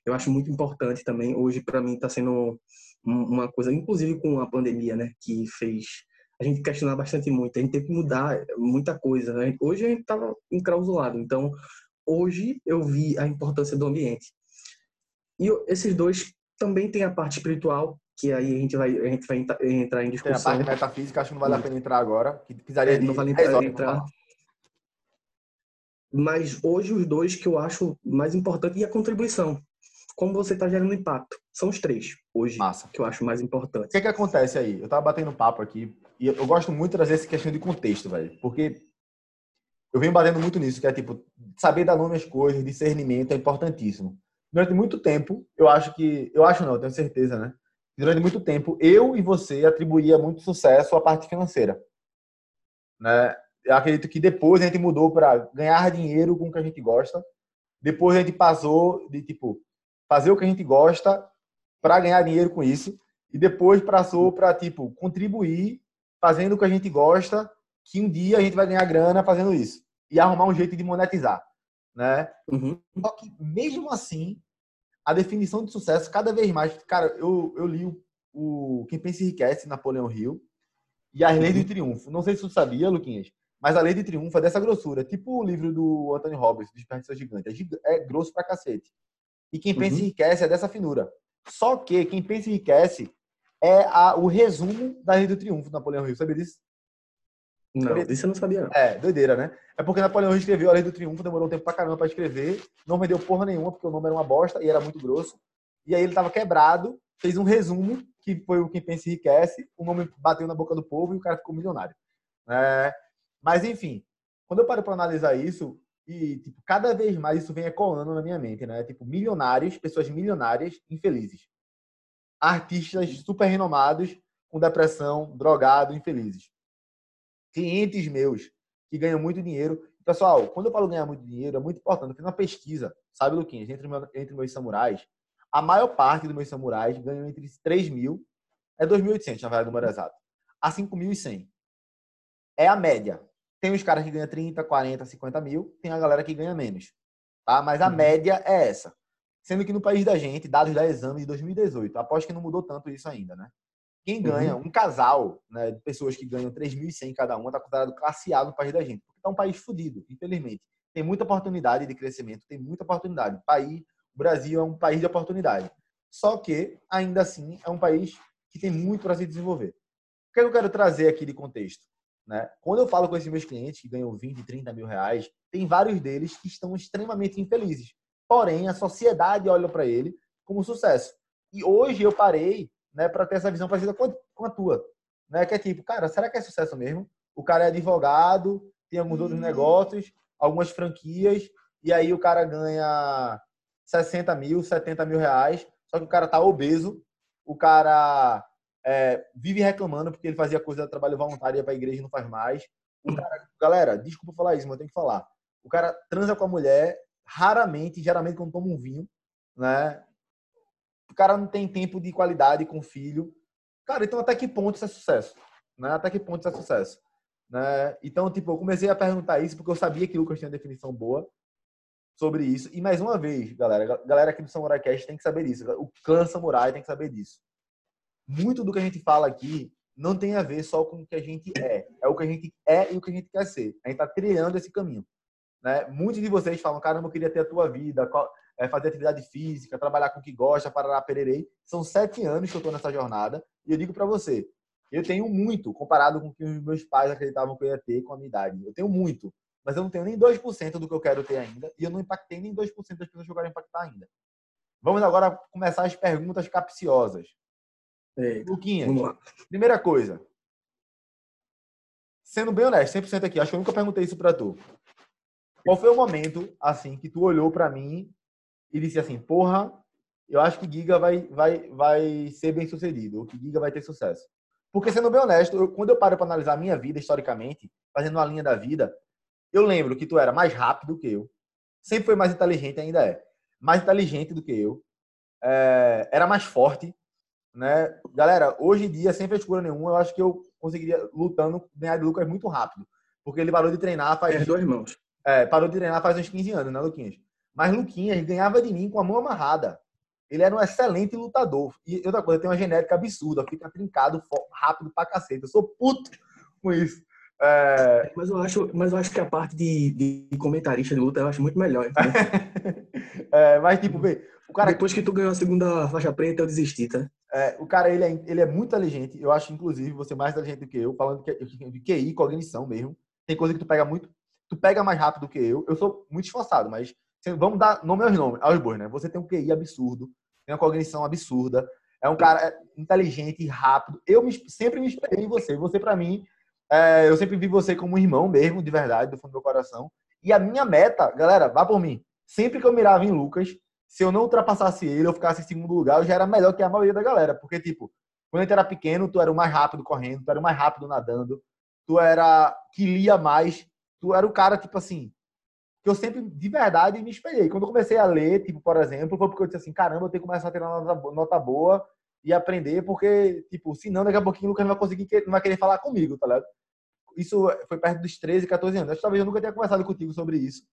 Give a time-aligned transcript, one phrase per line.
[0.06, 1.36] eu acho muito importante também.
[1.36, 2.60] Hoje para mim está sendo
[3.06, 5.86] uma coisa, inclusive com a pandemia, né, que fez
[6.40, 9.34] a gente questionar bastante muito, a gente teve que mudar muita coisa.
[9.34, 9.56] Né?
[9.60, 11.52] Hoje a gente estava enclausulado, então
[12.06, 14.34] hoje eu vi a importância do ambiente.
[15.40, 19.28] E esses dois também tem a parte espiritual, que aí a gente vai, a gente
[19.28, 20.54] vai entrar em discussão.
[20.54, 23.00] Tem a parte metafísica, acho que não vale a pena entrar agora, que precisaria é,
[23.00, 24.06] não vale entrar, entrar.
[26.12, 29.60] Mas hoje os dois que eu acho mais importante e a contribuição.
[30.16, 31.38] Como você está gerando impacto.
[31.52, 32.88] São os três hoje Massa.
[32.92, 33.88] que eu acho mais importante.
[33.88, 34.82] O que, é que acontece aí?
[34.82, 38.10] Eu tava batendo papo aqui e eu gosto muito de trazer essa questão de contexto,
[38.10, 38.38] velho.
[38.42, 38.82] Porque
[39.94, 41.24] eu venho batendo muito nisso, que é tipo,
[41.58, 44.18] saber dar nome às coisas, discernimento é importantíssimo
[44.54, 46.32] durante muito tempo, eu acho que.
[46.34, 47.54] Eu acho não, eu tenho certeza, né?
[47.98, 51.82] Durante muito tempo, eu e você atribuía muito sucesso à parte financeira.
[53.00, 53.36] Né?
[53.66, 56.80] Eu acredito que depois a gente mudou para ganhar dinheiro com o que a gente
[56.82, 57.24] gosta.
[57.82, 59.60] Depois a gente passou de, tipo,
[60.08, 61.28] fazer o que a gente gosta
[61.82, 62.98] para ganhar dinheiro com isso.
[63.32, 65.82] E depois passou para, tipo, contribuir
[66.22, 67.50] fazendo o que a gente gosta,
[67.84, 69.84] que um dia a gente vai ganhar grana fazendo isso.
[70.10, 71.44] E arrumar um jeito de monetizar
[71.96, 72.30] né?
[72.48, 72.80] Uhum.
[73.00, 74.42] Só que mesmo assim,
[75.06, 79.24] a definição de sucesso cada vez mais, cara, eu, eu li o, o Quem Pensa
[79.24, 80.42] Enriquece, Napoleão Hill,
[81.14, 81.62] e as Leis uhum.
[81.62, 82.12] do Triunfo.
[82.12, 83.32] Não sei se tu sabia, Luquinhas,
[83.62, 87.16] mas a Lei de Triunfo é dessa grossura, tipo o livro do Anthony Robbins, Desperdício
[87.16, 87.50] Gigante.
[87.86, 88.92] É, é grosso pra cacete.
[89.54, 90.02] E Quem Pensa uhum.
[90.02, 91.10] Enriquece é dessa finura.
[91.48, 93.14] Só que Quem Pensa Enriquece
[93.62, 96.16] é a, o resumo da Lei do Triunfo do Napoleão Hill.
[96.16, 96.58] Sabia disso?
[97.76, 98.64] Não, isso eu não sabia.
[98.64, 98.70] Não.
[98.74, 99.56] É, doideira, né?
[99.78, 102.64] É porque Napoleão escreveu A Lei do Triunfo, demorou um tempo pra caramba pra escrever,
[102.86, 105.40] não vendeu porra nenhuma, porque o nome era uma bosta e era muito grosso.
[105.86, 109.86] E aí ele tava quebrado, fez um resumo, que foi o Quem Pensa Enriquece, o
[109.86, 111.96] nome bateu na boca do povo e o cara ficou milionário.
[112.50, 112.94] É,
[113.42, 114.04] mas, enfim,
[114.48, 118.22] quando eu paro pra analisar isso, e tipo, cada vez mais isso vem ecoando na
[118.22, 118.84] minha mente, né?
[118.84, 121.48] Tipo, milionários, pessoas milionárias, infelizes.
[122.40, 124.18] Artistas super renomados,
[124.50, 126.54] com depressão, drogado, infelizes
[127.54, 128.52] clientes meus
[128.90, 129.88] que ganham muito dinheiro.
[130.04, 132.10] Pessoal, quando eu falo ganhar muito dinheiro, é muito importante.
[132.10, 135.08] Eu fiz uma pesquisa, sabe, Luquinhas, entre, meu, entre meus samurais.
[135.52, 138.26] A maior parte dos meus samurais ganham entre 3 mil,
[138.80, 140.16] é 2.800, na verdade, o número exato,
[140.60, 141.48] a 5.100.
[142.58, 143.22] É a média.
[143.64, 146.92] Tem os caras que ganham 30, 40, 50 mil, tem a galera que ganha menos.
[147.46, 147.62] Tá?
[147.62, 147.96] Mas a uhum.
[147.96, 148.94] média é essa.
[149.42, 152.62] Sendo que no país da gente, dados da exame de 2018, aposto que não mudou
[152.62, 153.48] tanto isso ainda, né?
[154.04, 154.64] Quem ganha, uhum.
[154.66, 158.54] um casal né, de pessoas que ganham 3.100 cada uma, está considerado classe A no
[158.54, 159.02] país da gente.
[159.08, 160.62] Porque é um país fodido, infelizmente.
[160.94, 163.38] tem muita oportunidade de crescimento, tem muita oportunidade.
[163.38, 163.80] O país,
[164.14, 165.72] o Brasil é um país de oportunidade.
[166.12, 168.20] Só que, ainda assim, é um país
[168.52, 169.70] que tem muito para se desenvolver.
[169.70, 171.93] O que eu quero trazer aqui de contexto?
[172.28, 172.50] Né?
[172.62, 176.00] Quando eu falo com esses meus clientes que ganham 20, 30 mil reais, tem vários
[176.00, 177.94] deles que estão extremamente infelizes.
[178.28, 180.16] Porém, a sociedade olha para ele
[180.46, 181.14] como sucesso.
[181.52, 184.84] E hoje eu parei né, para ter essa visão parecida com a tua.
[185.30, 185.46] Né?
[185.46, 187.10] Que é tipo, cara, será que é sucesso mesmo?
[187.36, 189.46] O cara é advogado, tem alguns outros uhum.
[189.46, 191.50] negócios, algumas franquias,
[191.84, 193.42] e aí o cara ganha
[193.86, 197.02] 60 mil, 70 mil reais, só que o cara tá obeso,
[197.46, 198.46] o cara
[198.86, 202.10] é, vive reclamando porque ele fazia coisa de trabalho voluntário para a igreja e não
[202.10, 202.68] faz mais.
[203.16, 205.28] Cara, galera, desculpa falar isso, mas eu tenho que falar.
[205.64, 209.08] O cara transa com a mulher raramente, geralmente quando toma um vinho,
[209.56, 210.04] né?
[211.10, 213.34] O cara não tem tempo de qualidade com o filho.
[213.86, 215.36] Cara, então até que ponto isso é sucesso?
[215.78, 215.90] Né?
[215.90, 217.00] Até que ponto isso é sucesso?
[217.50, 217.98] Né?
[218.02, 220.92] Então, tipo, eu comecei a perguntar isso porque eu sabia que o Lucas tinha definição
[220.92, 221.30] boa
[222.18, 222.70] sobre isso.
[222.74, 225.70] E mais uma vez, galera, galera aqui do Samurai Cast tem que saber isso.
[225.74, 227.40] O clã Samurai tem que saber disso.
[228.28, 231.16] Muito do que a gente fala aqui não tem a ver só com o que
[231.16, 231.88] a gente é.
[232.02, 233.76] É o que a gente é e o que a gente quer ser.
[233.86, 235.06] A gente está trilhando esse caminho.
[235.62, 235.86] Né?
[235.88, 238.10] Muitos de vocês falam, caramba, eu queria ter a tua vida,
[238.58, 241.48] é, fazer atividade física, trabalhar com o que gosta, parará, pererei.
[241.66, 243.44] São sete anos que eu estou nessa jornada.
[243.66, 244.48] E eu digo para você,
[244.92, 248.02] eu tenho muito comparado com o que os meus pais acreditavam que eu ia ter
[248.02, 248.66] com a minha idade.
[248.66, 249.34] Eu tenho muito
[249.66, 252.00] mas eu não tenho nem 2% do que eu quero ter ainda e eu não
[252.00, 254.08] impactei nem 2% das pessoas que eu quero impactar ainda.
[254.82, 257.28] Vamos agora começar as perguntas capciosas.
[258.18, 258.90] Ei, Luquinhas,
[259.50, 260.22] primeira coisa.
[262.24, 264.58] Sendo bem honesto, 100% aqui, acho que eu nunca perguntei isso para tu.
[265.64, 268.14] Qual foi o momento, assim, que tu olhou para mim
[268.72, 269.72] e disse assim, porra,
[270.28, 273.82] eu acho que Giga vai, vai, vai ser bem sucedido, ou que Giga vai ter
[273.82, 274.28] sucesso.
[274.72, 278.18] Porque, sendo bem honesto, eu, quando eu paro para analisar a minha vida historicamente, fazendo
[278.18, 278.94] uma linha da vida,
[279.52, 281.30] eu lembro que tu era mais rápido que eu,
[281.82, 283.24] sempre foi mais inteligente, ainda é,
[283.60, 284.84] mais inteligente do que eu,
[285.44, 286.96] é, era mais forte,
[287.54, 287.94] né?
[288.14, 292.04] Galera, hoje em dia, sem frescura nenhuma, eu acho que eu conseguiria, lutando, ganhar de
[292.04, 292.86] Lucas muito rápido.
[293.24, 294.46] Porque ele parou de treinar faz.
[294.46, 294.98] Dois mãos.
[295.26, 297.16] É, parou de treinar faz uns 15 anos, né, Luquinhas?
[297.56, 299.80] Mas Luquinhas ganhava de mim com a mão amarrada.
[300.30, 301.76] Ele era um excelente lutador.
[301.86, 305.44] E outra coisa, tem uma genética absurda, fica trincado rápido pra cacete.
[305.44, 306.10] Eu sou puto
[306.62, 307.04] com isso.
[307.40, 308.12] É...
[308.16, 311.28] Mas, eu acho, mas eu acho que a parte de, de comentarista de luta eu
[311.28, 311.86] acho muito melhor.
[313.32, 314.72] é, mas, tipo, vê, o cara.
[314.72, 317.10] Depois que tu ganhou a segunda faixa preta, eu desisti, tá?
[317.34, 319.20] É, o cara, ele é, ele é muito inteligente.
[319.20, 322.96] Eu acho, inclusive, você mais inteligente do que eu, falando de QI, cognição mesmo.
[323.26, 324.10] Tem coisa que tu pega muito.
[324.50, 325.66] Tu pega mais rápido do que eu.
[325.68, 326.94] Eu sou muito esforçado, mas
[327.38, 328.88] vamos dar nome aos nomes, aos bois, né?
[328.90, 330.10] Você tem um QI absurdo,
[330.46, 331.68] tem uma cognição absurda.
[332.02, 334.02] É um cara inteligente, rápido.
[334.06, 335.56] Eu me, sempre me esperei em você.
[335.56, 336.26] Você, para mim,
[336.70, 339.42] é, eu sempre vi você como um irmão mesmo, de verdade, do fundo do meu
[339.42, 339.90] coração.
[340.22, 342.04] E a minha meta, galera, vá por mim.
[342.28, 343.50] Sempre que eu mirava em Lucas,
[343.88, 346.64] se eu não ultrapassasse ele, eu ficasse em segundo lugar, eu já era melhor que
[346.64, 347.36] a maioria da galera.
[347.36, 347.92] Porque, tipo,
[348.32, 350.58] quando a gente era pequeno, tu era o mais rápido correndo, tu era o mais
[350.58, 351.42] rápido nadando,
[351.86, 353.68] tu era que lia mais,
[354.02, 355.14] tu era o cara, tipo assim,
[355.84, 357.50] que eu sempre, de verdade, me espelhei.
[357.50, 360.10] Quando eu comecei a ler, tipo, por exemplo, foi porque eu disse assim, caramba, eu
[360.10, 361.86] tenho que começar a ter uma nota boa
[362.24, 365.42] e aprender, porque, tipo, senão daqui a pouquinho o Lucas não vai conseguir, não vai
[365.42, 366.46] querer falar comigo, tá ligado?
[367.18, 368.96] Isso foi perto dos 13, 14 anos.
[368.96, 370.64] Que talvez eu nunca tenha conversado contigo sobre isso.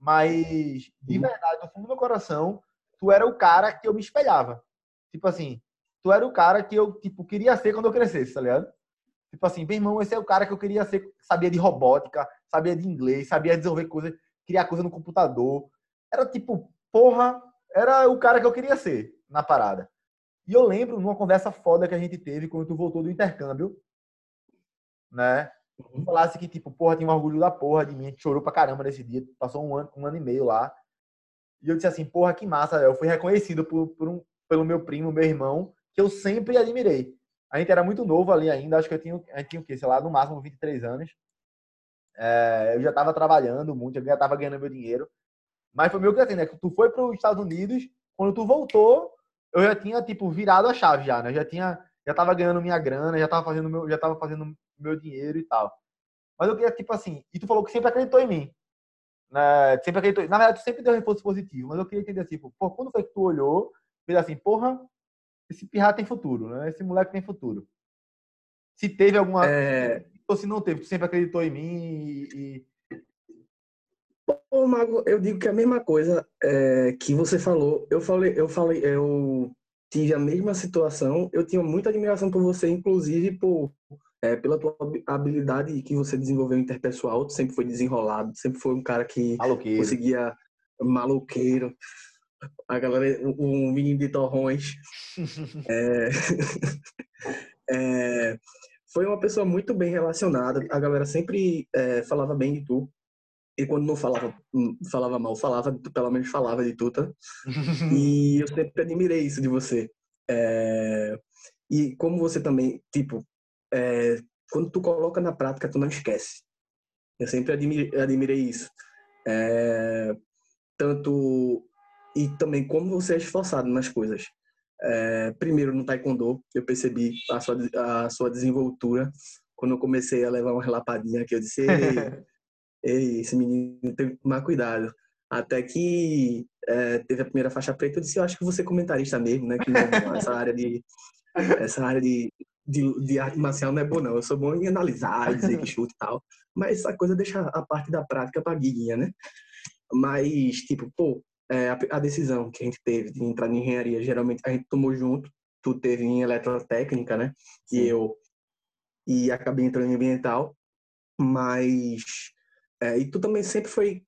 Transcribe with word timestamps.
Mas, 0.00 0.90
de 1.02 1.16
uhum. 1.16 1.20
verdade, 1.20 1.62
no 1.62 1.68
fundo 1.68 1.82
do 1.82 1.88
meu 1.88 1.96
coração, 1.96 2.62
tu 2.98 3.12
era 3.12 3.26
o 3.26 3.36
cara 3.36 3.70
que 3.70 3.86
eu 3.86 3.92
me 3.92 4.00
espelhava. 4.00 4.64
Tipo 5.12 5.28
assim, 5.28 5.60
tu 6.02 6.10
era 6.10 6.26
o 6.26 6.32
cara 6.32 6.62
que 6.62 6.74
eu, 6.74 6.98
tipo, 7.00 7.24
queria 7.24 7.56
ser 7.56 7.74
quando 7.74 7.86
eu 7.86 7.92
crescesse, 7.92 8.32
tá 8.32 8.40
ligado? 8.40 8.66
Tipo 9.30 9.46
assim, 9.46 9.64
meu 9.66 9.76
irmão, 9.76 10.00
esse 10.00 10.14
é 10.14 10.18
o 10.18 10.24
cara 10.24 10.46
que 10.46 10.52
eu 10.52 10.58
queria 10.58 10.84
ser, 10.84 11.12
sabia 11.20 11.50
de 11.50 11.58
robótica, 11.58 12.26
sabia 12.48 12.74
de 12.74 12.88
inglês, 12.88 13.28
sabia 13.28 13.56
desenvolver 13.56 13.86
coisas, 13.86 14.14
criar 14.46 14.64
coisa 14.64 14.82
no 14.82 14.90
computador. 14.90 15.68
Era 16.12 16.26
tipo, 16.26 16.72
porra, 16.90 17.40
era 17.74 18.08
o 18.08 18.18
cara 18.18 18.40
que 18.40 18.46
eu 18.46 18.52
queria 18.52 18.76
ser 18.76 19.14
na 19.28 19.42
parada. 19.42 19.88
E 20.46 20.52
eu 20.52 20.62
lembro 20.62 20.98
numa 20.98 21.14
conversa 21.14 21.52
foda 21.52 21.86
que 21.86 21.94
a 21.94 21.98
gente 21.98 22.18
teve 22.18 22.48
quando 22.48 22.66
tu 22.66 22.74
voltou 22.74 23.02
do 23.02 23.10
intercâmbio, 23.10 23.76
né? 25.12 25.52
Tu 25.82 26.02
falasse 26.04 26.38
que, 26.38 26.48
tipo, 26.48 26.70
porra, 26.70 26.96
tinha 26.96 27.08
um 27.08 27.12
orgulho 27.12 27.38
da 27.40 27.50
porra 27.50 27.86
de 27.86 27.94
mim, 27.94 28.06
a 28.06 28.08
gente 28.10 28.22
chorou 28.22 28.42
pra 28.42 28.52
caramba 28.52 28.84
nesse 28.84 29.02
dia, 29.02 29.24
passou 29.38 29.64
um 29.64 29.76
ano, 29.76 29.90
um 29.96 30.06
ano 30.06 30.16
e 30.16 30.20
meio 30.20 30.44
lá. 30.44 30.74
E 31.62 31.68
eu 31.68 31.74
disse 31.74 31.86
assim, 31.86 32.04
porra, 32.04 32.34
que 32.34 32.46
massa, 32.46 32.76
eu 32.76 32.94
fui 32.94 33.06
reconhecido 33.06 33.64
por, 33.64 33.88
por 33.88 34.08
um, 34.08 34.22
pelo 34.48 34.64
meu 34.64 34.84
primo, 34.84 35.12
meu 35.12 35.24
irmão, 35.24 35.72
que 35.94 36.00
eu 36.00 36.08
sempre 36.08 36.56
admirei. 36.56 37.14
A 37.50 37.58
gente 37.58 37.70
era 37.70 37.82
muito 37.82 38.04
novo 38.04 38.32
ali 38.32 38.50
ainda, 38.50 38.78
acho 38.78 38.88
que 38.88 38.94
eu 38.94 38.98
tinha, 39.00 39.14
gente 39.36 39.48
tinha 39.48 39.60
o 39.60 39.64
quê? 39.64 39.76
Sei 39.76 39.88
lá, 39.88 40.00
no 40.00 40.10
máximo 40.10 40.40
23 40.40 40.84
anos. 40.84 41.10
É, 42.16 42.74
eu 42.76 42.82
já 42.82 42.92
tava 42.92 43.12
trabalhando 43.12 43.74
muito, 43.74 43.98
eu 43.98 44.04
já 44.04 44.16
tava 44.16 44.36
ganhando 44.36 44.58
meu 44.58 44.68
dinheiro. 44.68 45.08
Mas 45.72 45.90
foi 45.90 46.00
meio 46.00 46.14
que 46.14 46.20
assim, 46.20 46.34
né? 46.34 46.46
Tu 46.46 46.70
foi 46.70 46.90
para 46.90 47.04
os 47.04 47.14
Estados 47.14 47.42
Unidos, 47.42 47.82
quando 48.16 48.34
tu 48.34 48.46
voltou, 48.46 49.12
eu 49.52 49.62
já 49.62 49.74
tinha, 49.74 50.02
tipo, 50.02 50.30
virado 50.30 50.68
a 50.68 50.74
chave 50.74 51.04
já, 51.04 51.22
né? 51.22 51.30
Eu 51.30 51.34
já 51.34 51.44
tinha, 51.44 51.78
já 52.06 52.14
tava 52.14 52.34
ganhando 52.34 52.62
minha 52.62 52.78
grana, 52.78 53.18
já 53.18 53.28
tava 53.28 53.44
fazendo 53.44 53.68
meu, 53.68 53.88
já 53.88 53.98
tava 53.98 54.18
fazendo 54.18 54.56
meu 54.78 54.98
dinheiro 54.98 55.38
e 55.38 55.42
tal. 55.44 55.72
Mas 56.38 56.48
eu 56.48 56.56
queria, 56.56 56.70
tipo 56.72 56.92
assim, 56.92 57.22
e 57.32 57.38
tu 57.38 57.46
falou 57.46 57.62
que 57.64 57.70
sempre 57.70 57.88
acreditou 57.88 58.20
em 58.20 58.26
mim. 58.26 58.54
Né? 59.30 59.78
Sempre 59.84 59.98
acreditou. 59.98 60.28
Na 60.28 60.38
verdade, 60.38 60.60
tu 60.60 60.64
sempre 60.64 60.82
deu 60.82 60.92
um 60.92 60.96
reforço 60.96 61.22
positivo, 61.22 61.68
mas 61.68 61.78
eu 61.78 61.86
queria 61.86 62.02
entender 62.02 62.20
assim, 62.20 62.38
pô, 62.38 62.70
quando 62.70 62.90
foi 62.90 63.04
que 63.04 63.12
tu 63.12 63.20
olhou, 63.20 63.72
fez 64.06 64.18
assim, 64.18 64.36
porra, 64.36 64.80
esse 65.50 65.66
pirra 65.66 65.92
tem 65.92 66.04
futuro, 66.04 66.48
né? 66.48 66.68
Esse 66.68 66.82
moleque 66.82 67.12
tem 67.12 67.22
futuro. 67.22 67.66
Se 68.76 68.88
teve 68.88 69.18
alguma. 69.18 69.46
É... 69.46 70.06
Ou 70.26 70.36
se 70.36 70.46
não 70.46 70.60
teve, 70.60 70.80
tu 70.80 70.86
sempre 70.86 71.06
acreditou 71.06 71.42
em 71.42 71.50
mim 71.50 72.28
e. 72.34 72.66
Pô, 74.48 74.66
Mago, 74.66 75.02
eu 75.06 75.20
digo 75.20 75.38
que 75.38 75.48
a 75.48 75.52
mesma 75.52 75.80
coisa 75.80 76.26
é, 76.42 76.92
que 76.92 77.14
você 77.14 77.38
falou, 77.38 77.86
eu 77.90 78.00
falei, 78.00 78.32
eu 78.36 78.48
falei, 78.48 78.80
eu 78.84 79.54
tive 79.90 80.14
a 80.14 80.18
mesma 80.18 80.54
situação, 80.54 81.28
eu 81.32 81.44
tinha 81.44 81.62
muita 81.62 81.90
admiração 81.90 82.30
por 82.30 82.42
você, 82.42 82.68
inclusive 82.68 83.32
por 83.38 83.72
é, 84.22 84.36
pela 84.36 84.58
tua 84.58 84.76
habilidade 85.06 85.82
que 85.82 85.96
você 85.96 86.16
desenvolveu 86.16 86.58
interpessoal, 86.58 87.26
tu 87.26 87.32
sempre 87.32 87.54
foi 87.54 87.64
desenrolado, 87.64 88.32
sempre 88.36 88.60
foi 88.60 88.74
um 88.74 88.82
cara 88.82 89.04
que 89.04 89.36
Maloqueiro. 89.36 89.78
conseguia 89.78 90.36
maloqueiro. 90.80 91.74
A 92.68 92.78
galera, 92.78 93.20
um 93.38 93.72
menino 93.72 93.98
de 93.98 94.08
torrões. 94.08 94.74
é, 95.68 96.08
é, 97.70 98.38
foi 98.92 99.06
uma 99.06 99.18
pessoa 99.20 99.44
muito 99.44 99.74
bem 99.74 99.90
relacionada. 99.90 100.66
A 100.70 100.78
galera 100.78 101.04
sempre 101.04 101.68
é, 101.74 102.02
falava 102.02 102.34
bem 102.34 102.54
de 102.54 102.64
tu. 102.64 102.90
E 103.60 103.66
quando 103.66 103.86
não 103.86 103.94
falava, 103.94 104.34
hum, 104.54 104.74
falava 104.90 105.18
mal, 105.18 105.36
falava, 105.36 105.78
pelo 105.92 106.10
menos 106.10 106.28
falava 106.30 106.64
de 106.64 106.74
tu, 106.74 106.90
tá? 106.90 107.06
E 107.94 108.40
eu 108.40 108.48
sempre 108.48 108.82
admirei 108.82 109.20
isso 109.20 109.42
de 109.42 109.48
você. 109.48 109.90
É, 110.30 111.18
e 111.70 111.94
como 111.96 112.18
você 112.18 112.40
também, 112.40 112.82
tipo, 112.90 113.22
é, 113.70 114.16
quando 114.50 114.70
tu 114.70 114.80
coloca 114.80 115.20
na 115.20 115.30
prática, 115.30 115.68
tu 115.68 115.78
não 115.78 115.88
esquece. 115.88 116.42
Eu 117.18 117.28
sempre 117.28 117.52
admirei, 117.52 118.00
admirei 118.00 118.38
isso. 118.38 118.70
É, 119.28 120.16
tanto 120.78 121.62
e 122.16 122.28
também 122.38 122.66
como 122.66 122.88
você 122.88 123.14
é 123.14 123.18
esforçado 123.18 123.68
nas 123.68 123.88
coisas. 123.90 124.24
É, 124.82 125.32
primeiro 125.32 125.74
no 125.74 125.84
taekwondo, 125.84 126.42
eu 126.54 126.64
percebi 126.64 127.12
a 127.30 127.40
sua, 127.40 127.58
a 127.74 128.08
sua 128.08 128.30
desenvoltura 128.30 129.12
quando 129.54 129.72
eu 129.72 129.78
comecei 129.78 130.24
a 130.24 130.30
levar 130.30 130.54
uma 130.54 130.64
relapadinha 130.64 131.26
que 131.26 131.34
eu 131.34 131.40
disse, 131.40 131.66
ei, 132.82 133.20
esse 133.20 133.36
menino 133.36 133.94
tem 133.96 134.10
que 134.10 134.16
tomar 134.16 134.42
cuidado. 134.42 134.92
Até 135.30 135.62
que 135.62 136.46
é, 136.68 136.98
teve 136.98 137.22
a 137.22 137.24
primeira 137.24 137.50
faixa 137.50 137.74
preta, 137.74 137.98
eu 137.98 138.02
disse, 138.02 138.18
eu 138.18 138.24
acho 138.24 138.36
que 138.36 138.44
você 138.44 138.62
é 138.62 138.64
comentarista 138.64 139.18
mesmo, 139.18 139.46
né? 139.46 139.58
Que 139.58 139.70
não, 139.70 140.14
essa 140.14 140.34
área 140.34 140.52
de 140.52 140.82
essa 141.60 141.84
área 141.84 142.00
de, 142.00 142.32
de, 142.66 143.04
de, 143.04 143.18
arte 143.18 143.38
marcial 143.38 143.72
não 143.72 143.82
é 143.82 143.84
boa, 143.84 144.02
não. 144.02 144.16
Eu 144.16 144.22
sou 144.22 144.36
bom 144.36 144.54
em 144.54 144.66
analisar, 144.66 145.34
dizer 145.34 145.58
que 145.58 145.66
chute 145.66 145.94
e 145.94 145.98
tal. 145.98 146.22
Mas 146.54 146.80
essa 146.80 146.96
coisa 146.96 147.14
deixa 147.14 147.40
a 147.40 147.62
parte 147.64 147.90
da 147.90 148.04
prática 148.04 148.42
pra 148.42 148.54
guiguinha, 148.54 148.96
né? 148.96 149.10
Mas, 149.92 150.56
tipo, 150.62 150.90
pô, 150.96 151.22
é, 151.50 151.70
a, 151.70 151.78
a, 151.92 151.98
decisão 151.98 152.50
que 152.50 152.62
a 152.62 152.66
gente 152.66 152.80
teve 152.84 153.12
de 153.12 153.22
entrar 153.22 153.48
em 153.48 153.60
engenharia, 153.60 154.02
geralmente 154.02 154.40
a 154.44 154.50
gente 154.50 154.66
tomou 154.68 154.94
junto. 154.94 155.30
Tu 155.62 155.78
teve 155.78 156.04
em 156.04 156.22
eletrotécnica, 156.22 157.16
né? 157.16 157.34
Sim. 157.66 157.76
E 157.76 157.88
eu 157.88 158.16
e 159.06 159.30
acabei 159.30 159.64
entrando 159.64 159.90
em 159.90 159.94
ambiental. 159.94 160.56
Mas 161.20 162.02
é, 162.80 162.98
e 162.98 163.10
tu 163.10 163.20
também 163.20 163.42
sempre 163.42 163.70
foi 163.70 164.02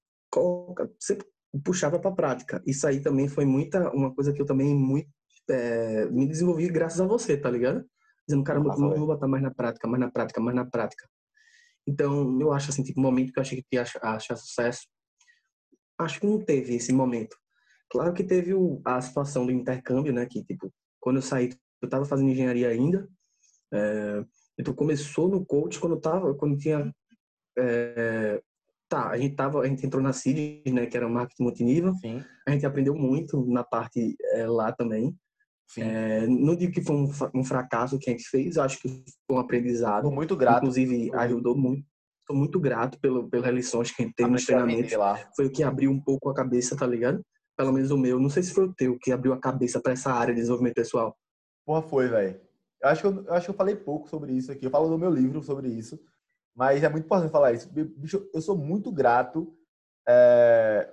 sempre 0.99 1.27
puxava 1.65 1.99
para 1.99 2.13
prática. 2.13 2.63
Isso 2.67 2.87
aí 2.87 3.01
também 3.01 3.29
foi 3.29 3.45
muita 3.45 3.91
uma 3.93 4.15
coisa 4.15 4.33
que 4.33 4.41
eu 4.41 4.47
também 4.47 4.75
muito 4.75 5.09
é, 5.51 6.07
me 6.07 6.27
desenvolvi 6.27 6.69
graças 6.69 7.01
a 7.01 7.07
você, 7.07 7.37
tá 7.37 7.51
ligado? 7.51 7.85
Dizendo, 8.27 8.45
cara, 8.45 8.59
eu 8.59 8.65
vou 8.65 9.07
botar 9.07 9.29
mais 9.29 9.43
na 9.43 9.51
prática, 9.51 9.89
mais 9.89 10.01
na 10.01 10.11
prática, 10.11 10.41
mais 10.41 10.57
na 10.57 10.65
prática. 10.65 11.09
Então, 11.87 12.41
eu 12.41 12.53
acho 12.53 12.71
assim, 12.71 12.83
tipo, 12.83 13.01
o 13.01 13.03
momento 13.03 13.33
que 13.33 13.39
eu 13.39 13.43
achei 13.43 13.61
que 13.61 13.67
ia 13.73 13.83
achar 13.83 14.37
sucesso, 14.37 14.87
acho 15.99 16.21
que 16.21 16.27
não 16.27 16.41
teve 16.41 16.75
esse 16.77 16.93
momento. 16.93 17.37
Claro 17.91 18.15
que 18.15 18.23
teve 18.23 18.55
o, 18.55 18.81
a 18.85 19.01
situação 19.01 19.45
do 19.45 19.53
intercâmbio, 19.53 20.13
né? 20.13 20.27
Que, 20.27 20.43
tipo, 20.45 20.73
quando 21.01 21.17
eu 21.17 21.23
saí, 21.23 21.53
eu 21.83 21.89
tava 21.89 22.05
fazendo 22.05 22.31
engenharia 22.31 22.69
ainda. 22.69 23.09
É, 23.73 24.25
então, 24.59 24.73
começou 24.73 25.29
no 25.29 25.45
coach 25.45 25.81
quando 25.81 25.97
eu 25.97 26.01
tava, 26.01 26.35
quando 26.35 26.57
tinha... 26.57 26.95
É, 27.59 28.41
tá, 28.93 29.11
a 29.11 29.19
gente 29.19 29.35
tava, 29.35 29.61
a 29.61 29.67
gente 29.67 29.87
entrou 29.87 30.03
na 30.03 30.13
CID, 30.13 30.63
né? 30.73 30.87
Que 30.87 30.97
era 30.97 31.09
marketing 31.09 31.43
multinível. 31.43 31.95
Sim. 31.95 32.23
A 32.47 32.51
gente 32.51 32.67
aprendeu 32.67 32.95
muito 32.95 33.45
na 33.47 33.65
parte 33.65 34.17
é, 34.33 34.47
lá 34.47 34.73
também. 34.73 35.17
É, 35.79 36.27
não 36.27 36.55
digo 36.55 36.73
que 36.73 36.83
foi 36.83 36.95
um, 36.95 37.11
um, 37.35 37.43
fracasso 37.43 37.99
que 37.99 38.11
a 38.11 38.13
gente 38.13 38.29
fez, 38.29 38.59
acho 38.59 38.79
que 38.79 38.89
foi 39.27 39.37
um 39.37 39.41
aprendizado. 39.41 40.03
Tô 40.03 40.11
muito 40.11 40.37
grato. 40.37 40.59
Inclusive, 40.59 41.11
ajudou 41.15 41.57
muito 41.57 41.87
Estou 42.23 42.37
muito 42.37 42.61
grato 42.61 43.01
pelo, 43.01 43.29
pelas 43.29 43.53
lições 43.53 43.91
que 43.91 44.01
a 44.01 44.07
gente 44.07 44.15
teve 44.15 44.31
nos 44.31 44.47
treinamentos. 44.47 44.93
Foi 45.35 45.47
o 45.47 45.51
que 45.51 45.63
abriu 45.63 45.91
um 45.91 46.01
pouco 46.01 46.31
a 46.31 46.35
cabeça, 46.35 46.77
tá 46.77 46.87
ligado? 46.87 47.21
Pelo 47.57 47.73
menos 47.73 47.91
o 47.91 47.99
meu. 47.99 48.19
Não 48.21 48.31
sei 48.31 48.45
se 48.45 48.55
foi 48.55 48.65
o 48.65 48.73
teu 48.73 48.97
que 48.99 49.11
abriu 49.11 49.33
a 49.33 49.41
cabeça 49.41 49.81
para 49.81 49.93
essa 49.93 50.13
área 50.13 50.33
de 50.33 50.41
desenvolvimento 50.41 50.75
pessoal. 50.75 51.17
Porra, 51.67 51.83
foi, 51.83 52.09
velho. 52.09 52.41
Eu 52.81 52.89
acho, 52.89 53.01
que 53.01 53.07
eu, 53.09 53.25
eu, 53.25 53.35
acho 53.35 53.47
que 53.47 53.51
eu 53.51 53.57
falei 53.57 53.75
pouco 53.75 54.09
sobre 54.09 54.33
isso 54.33 54.53
aqui. 54.53 54.65
Eu 54.65 54.71
falo 54.71 54.89
no 54.89 54.99
meu 54.99 55.11
livro 55.11 55.43
sobre 55.43 55.69
isso. 55.69 55.99
Mas 56.55 56.83
é 56.83 56.89
muito 56.89 57.05
importante 57.05 57.33
falar 57.33 57.53
isso. 57.53 57.71
Bicho, 57.73 58.29
eu 58.33 58.41
sou 58.41 58.57
muito 58.57 58.93
grato 58.93 59.57
é, 60.09 60.89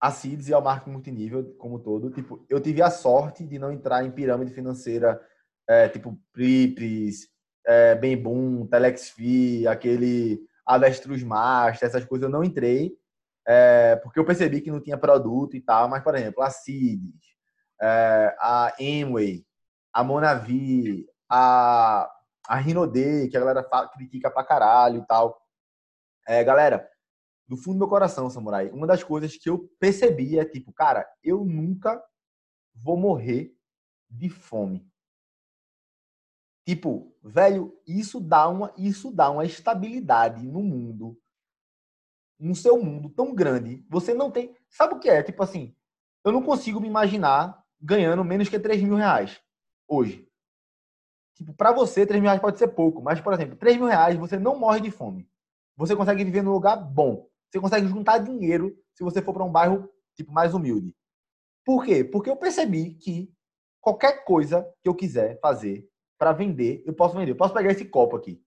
a 0.00 0.10
CIDS 0.10 0.48
e 0.48 0.54
ao 0.54 0.62
marketing 0.62 0.90
multinível 0.90 1.54
como 1.58 1.78
todo. 1.78 2.10
Tipo, 2.10 2.44
eu 2.48 2.60
tive 2.60 2.82
a 2.82 2.90
sorte 2.90 3.44
de 3.44 3.58
não 3.58 3.72
entrar 3.72 4.04
em 4.04 4.10
pirâmide 4.10 4.52
financeira, 4.52 5.20
é, 5.68 5.88
tipo 5.88 6.18
Pripes, 6.32 7.28
é, 7.66 7.94
Bem 7.94 8.20
Boom, 8.20 8.66
Telexfi, 8.66 9.66
aquele 9.66 10.40
Avestruz 10.64 11.22
Master, 11.22 11.88
essas 11.88 12.04
coisas 12.04 12.26
eu 12.26 12.32
não 12.32 12.44
entrei, 12.44 12.92
é, 13.46 13.96
porque 13.96 14.18
eu 14.18 14.24
percebi 14.24 14.60
que 14.60 14.70
não 14.70 14.80
tinha 14.80 14.98
produto 14.98 15.56
e 15.56 15.60
tal, 15.60 15.88
mas, 15.88 16.02
por 16.02 16.14
exemplo, 16.14 16.42
a 16.42 16.50
Cides, 16.50 17.14
é, 17.80 18.34
a 18.40 18.72
Amway, 18.80 19.44
a 19.92 20.02
Monavi, 20.02 21.06
a, 21.30 22.10
a 22.48 22.56
Rinode, 22.56 23.28
que 23.28 23.36
a 23.36 23.40
galera 23.40 23.62
fala, 23.62 23.88
critica 23.88 24.30
pra 24.30 24.44
caralho 24.44 25.02
e 25.02 25.06
tal. 25.06 25.40
É, 26.26 26.42
galera, 26.42 26.88
do 27.46 27.56
fundo 27.56 27.74
do 27.74 27.78
meu 27.78 27.88
coração, 27.88 28.28
Samurai, 28.28 28.70
uma 28.70 28.86
das 28.86 29.04
coisas 29.04 29.36
que 29.36 29.48
eu 29.48 29.68
percebi 29.78 30.38
é 30.38 30.44
tipo, 30.44 30.72
cara, 30.72 31.08
eu 31.22 31.44
nunca 31.44 32.02
vou 32.74 32.96
morrer 32.96 33.54
de 34.10 34.28
fome. 34.28 34.88
Tipo, 36.66 37.16
velho, 37.22 37.80
isso 37.86 38.20
dá 38.20 38.48
uma, 38.48 38.74
isso 38.76 39.12
dá 39.12 39.30
uma 39.30 39.44
estabilidade 39.44 40.44
no 40.44 40.62
mundo, 40.62 41.16
no 42.38 42.56
seu 42.56 42.82
mundo 42.82 43.08
tão 43.08 43.32
grande. 43.32 43.86
Você 43.88 44.12
não 44.12 44.32
tem. 44.32 44.54
Sabe 44.68 44.94
o 44.94 44.98
que 44.98 45.08
é? 45.08 45.22
Tipo 45.22 45.44
assim, 45.44 45.76
eu 46.24 46.32
não 46.32 46.42
consigo 46.42 46.80
me 46.80 46.88
imaginar 46.88 47.64
ganhando 47.80 48.24
menos 48.24 48.48
que 48.48 48.58
3 48.58 48.82
mil 48.82 48.96
reais 48.96 49.40
hoje. 49.86 50.25
Tipo, 51.36 51.52
para 51.52 51.70
você, 51.70 52.06
3 52.06 52.20
mil 52.20 52.28
reais 52.30 52.40
pode 52.40 52.58
ser 52.58 52.68
pouco, 52.68 53.02
mas, 53.02 53.20
por 53.20 53.32
exemplo, 53.34 53.56
3 53.56 53.76
mil 53.76 53.86
reais 53.86 54.16
você 54.16 54.38
não 54.38 54.58
morre 54.58 54.80
de 54.80 54.90
fome. 54.90 55.28
Você 55.76 55.94
consegue 55.94 56.24
viver 56.24 56.42
num 56.42 56.52
lugar 56.52 56.76
bom. 56.76 57.28
Você 57.50 57.60
consegue 57.60 57.86
juntar 57.86 58.18
dinheiro 58.18 58.74
se 58.94 59.04
você 59.04 59.20
for 59.20 59.34
para 59.34 59.44
um 59.44 59.52
bairro 59.52 59.88
tipo 60.16 60.32
mais 60.32 60.54
humilde. 60.54 60.94
Por 61.64 61.84
quê? 61.84 62.02
Porque 62.02 62.30
eu 62.30 62.36
percebi 62.36 62.94
que 62.94 63.30
qualquer 63.82 64.24
coisa 64.24 64.66
que 64.82 64.88
eu 64.88 64.94
quiser 64.94 65.38
fazer, 65.40 65.86
para 66.18 66.32
vender, 66.32 66.82
eu 66.86 66.94
posso 66.94 67.14
vender. 67.14 67.32
Eu 67.32 67.36
posso 67.36 67.52
pegar 67.52 67.70
esse 67.70 67.84
copo 67.84 68.16
aqui. 68.16 68.42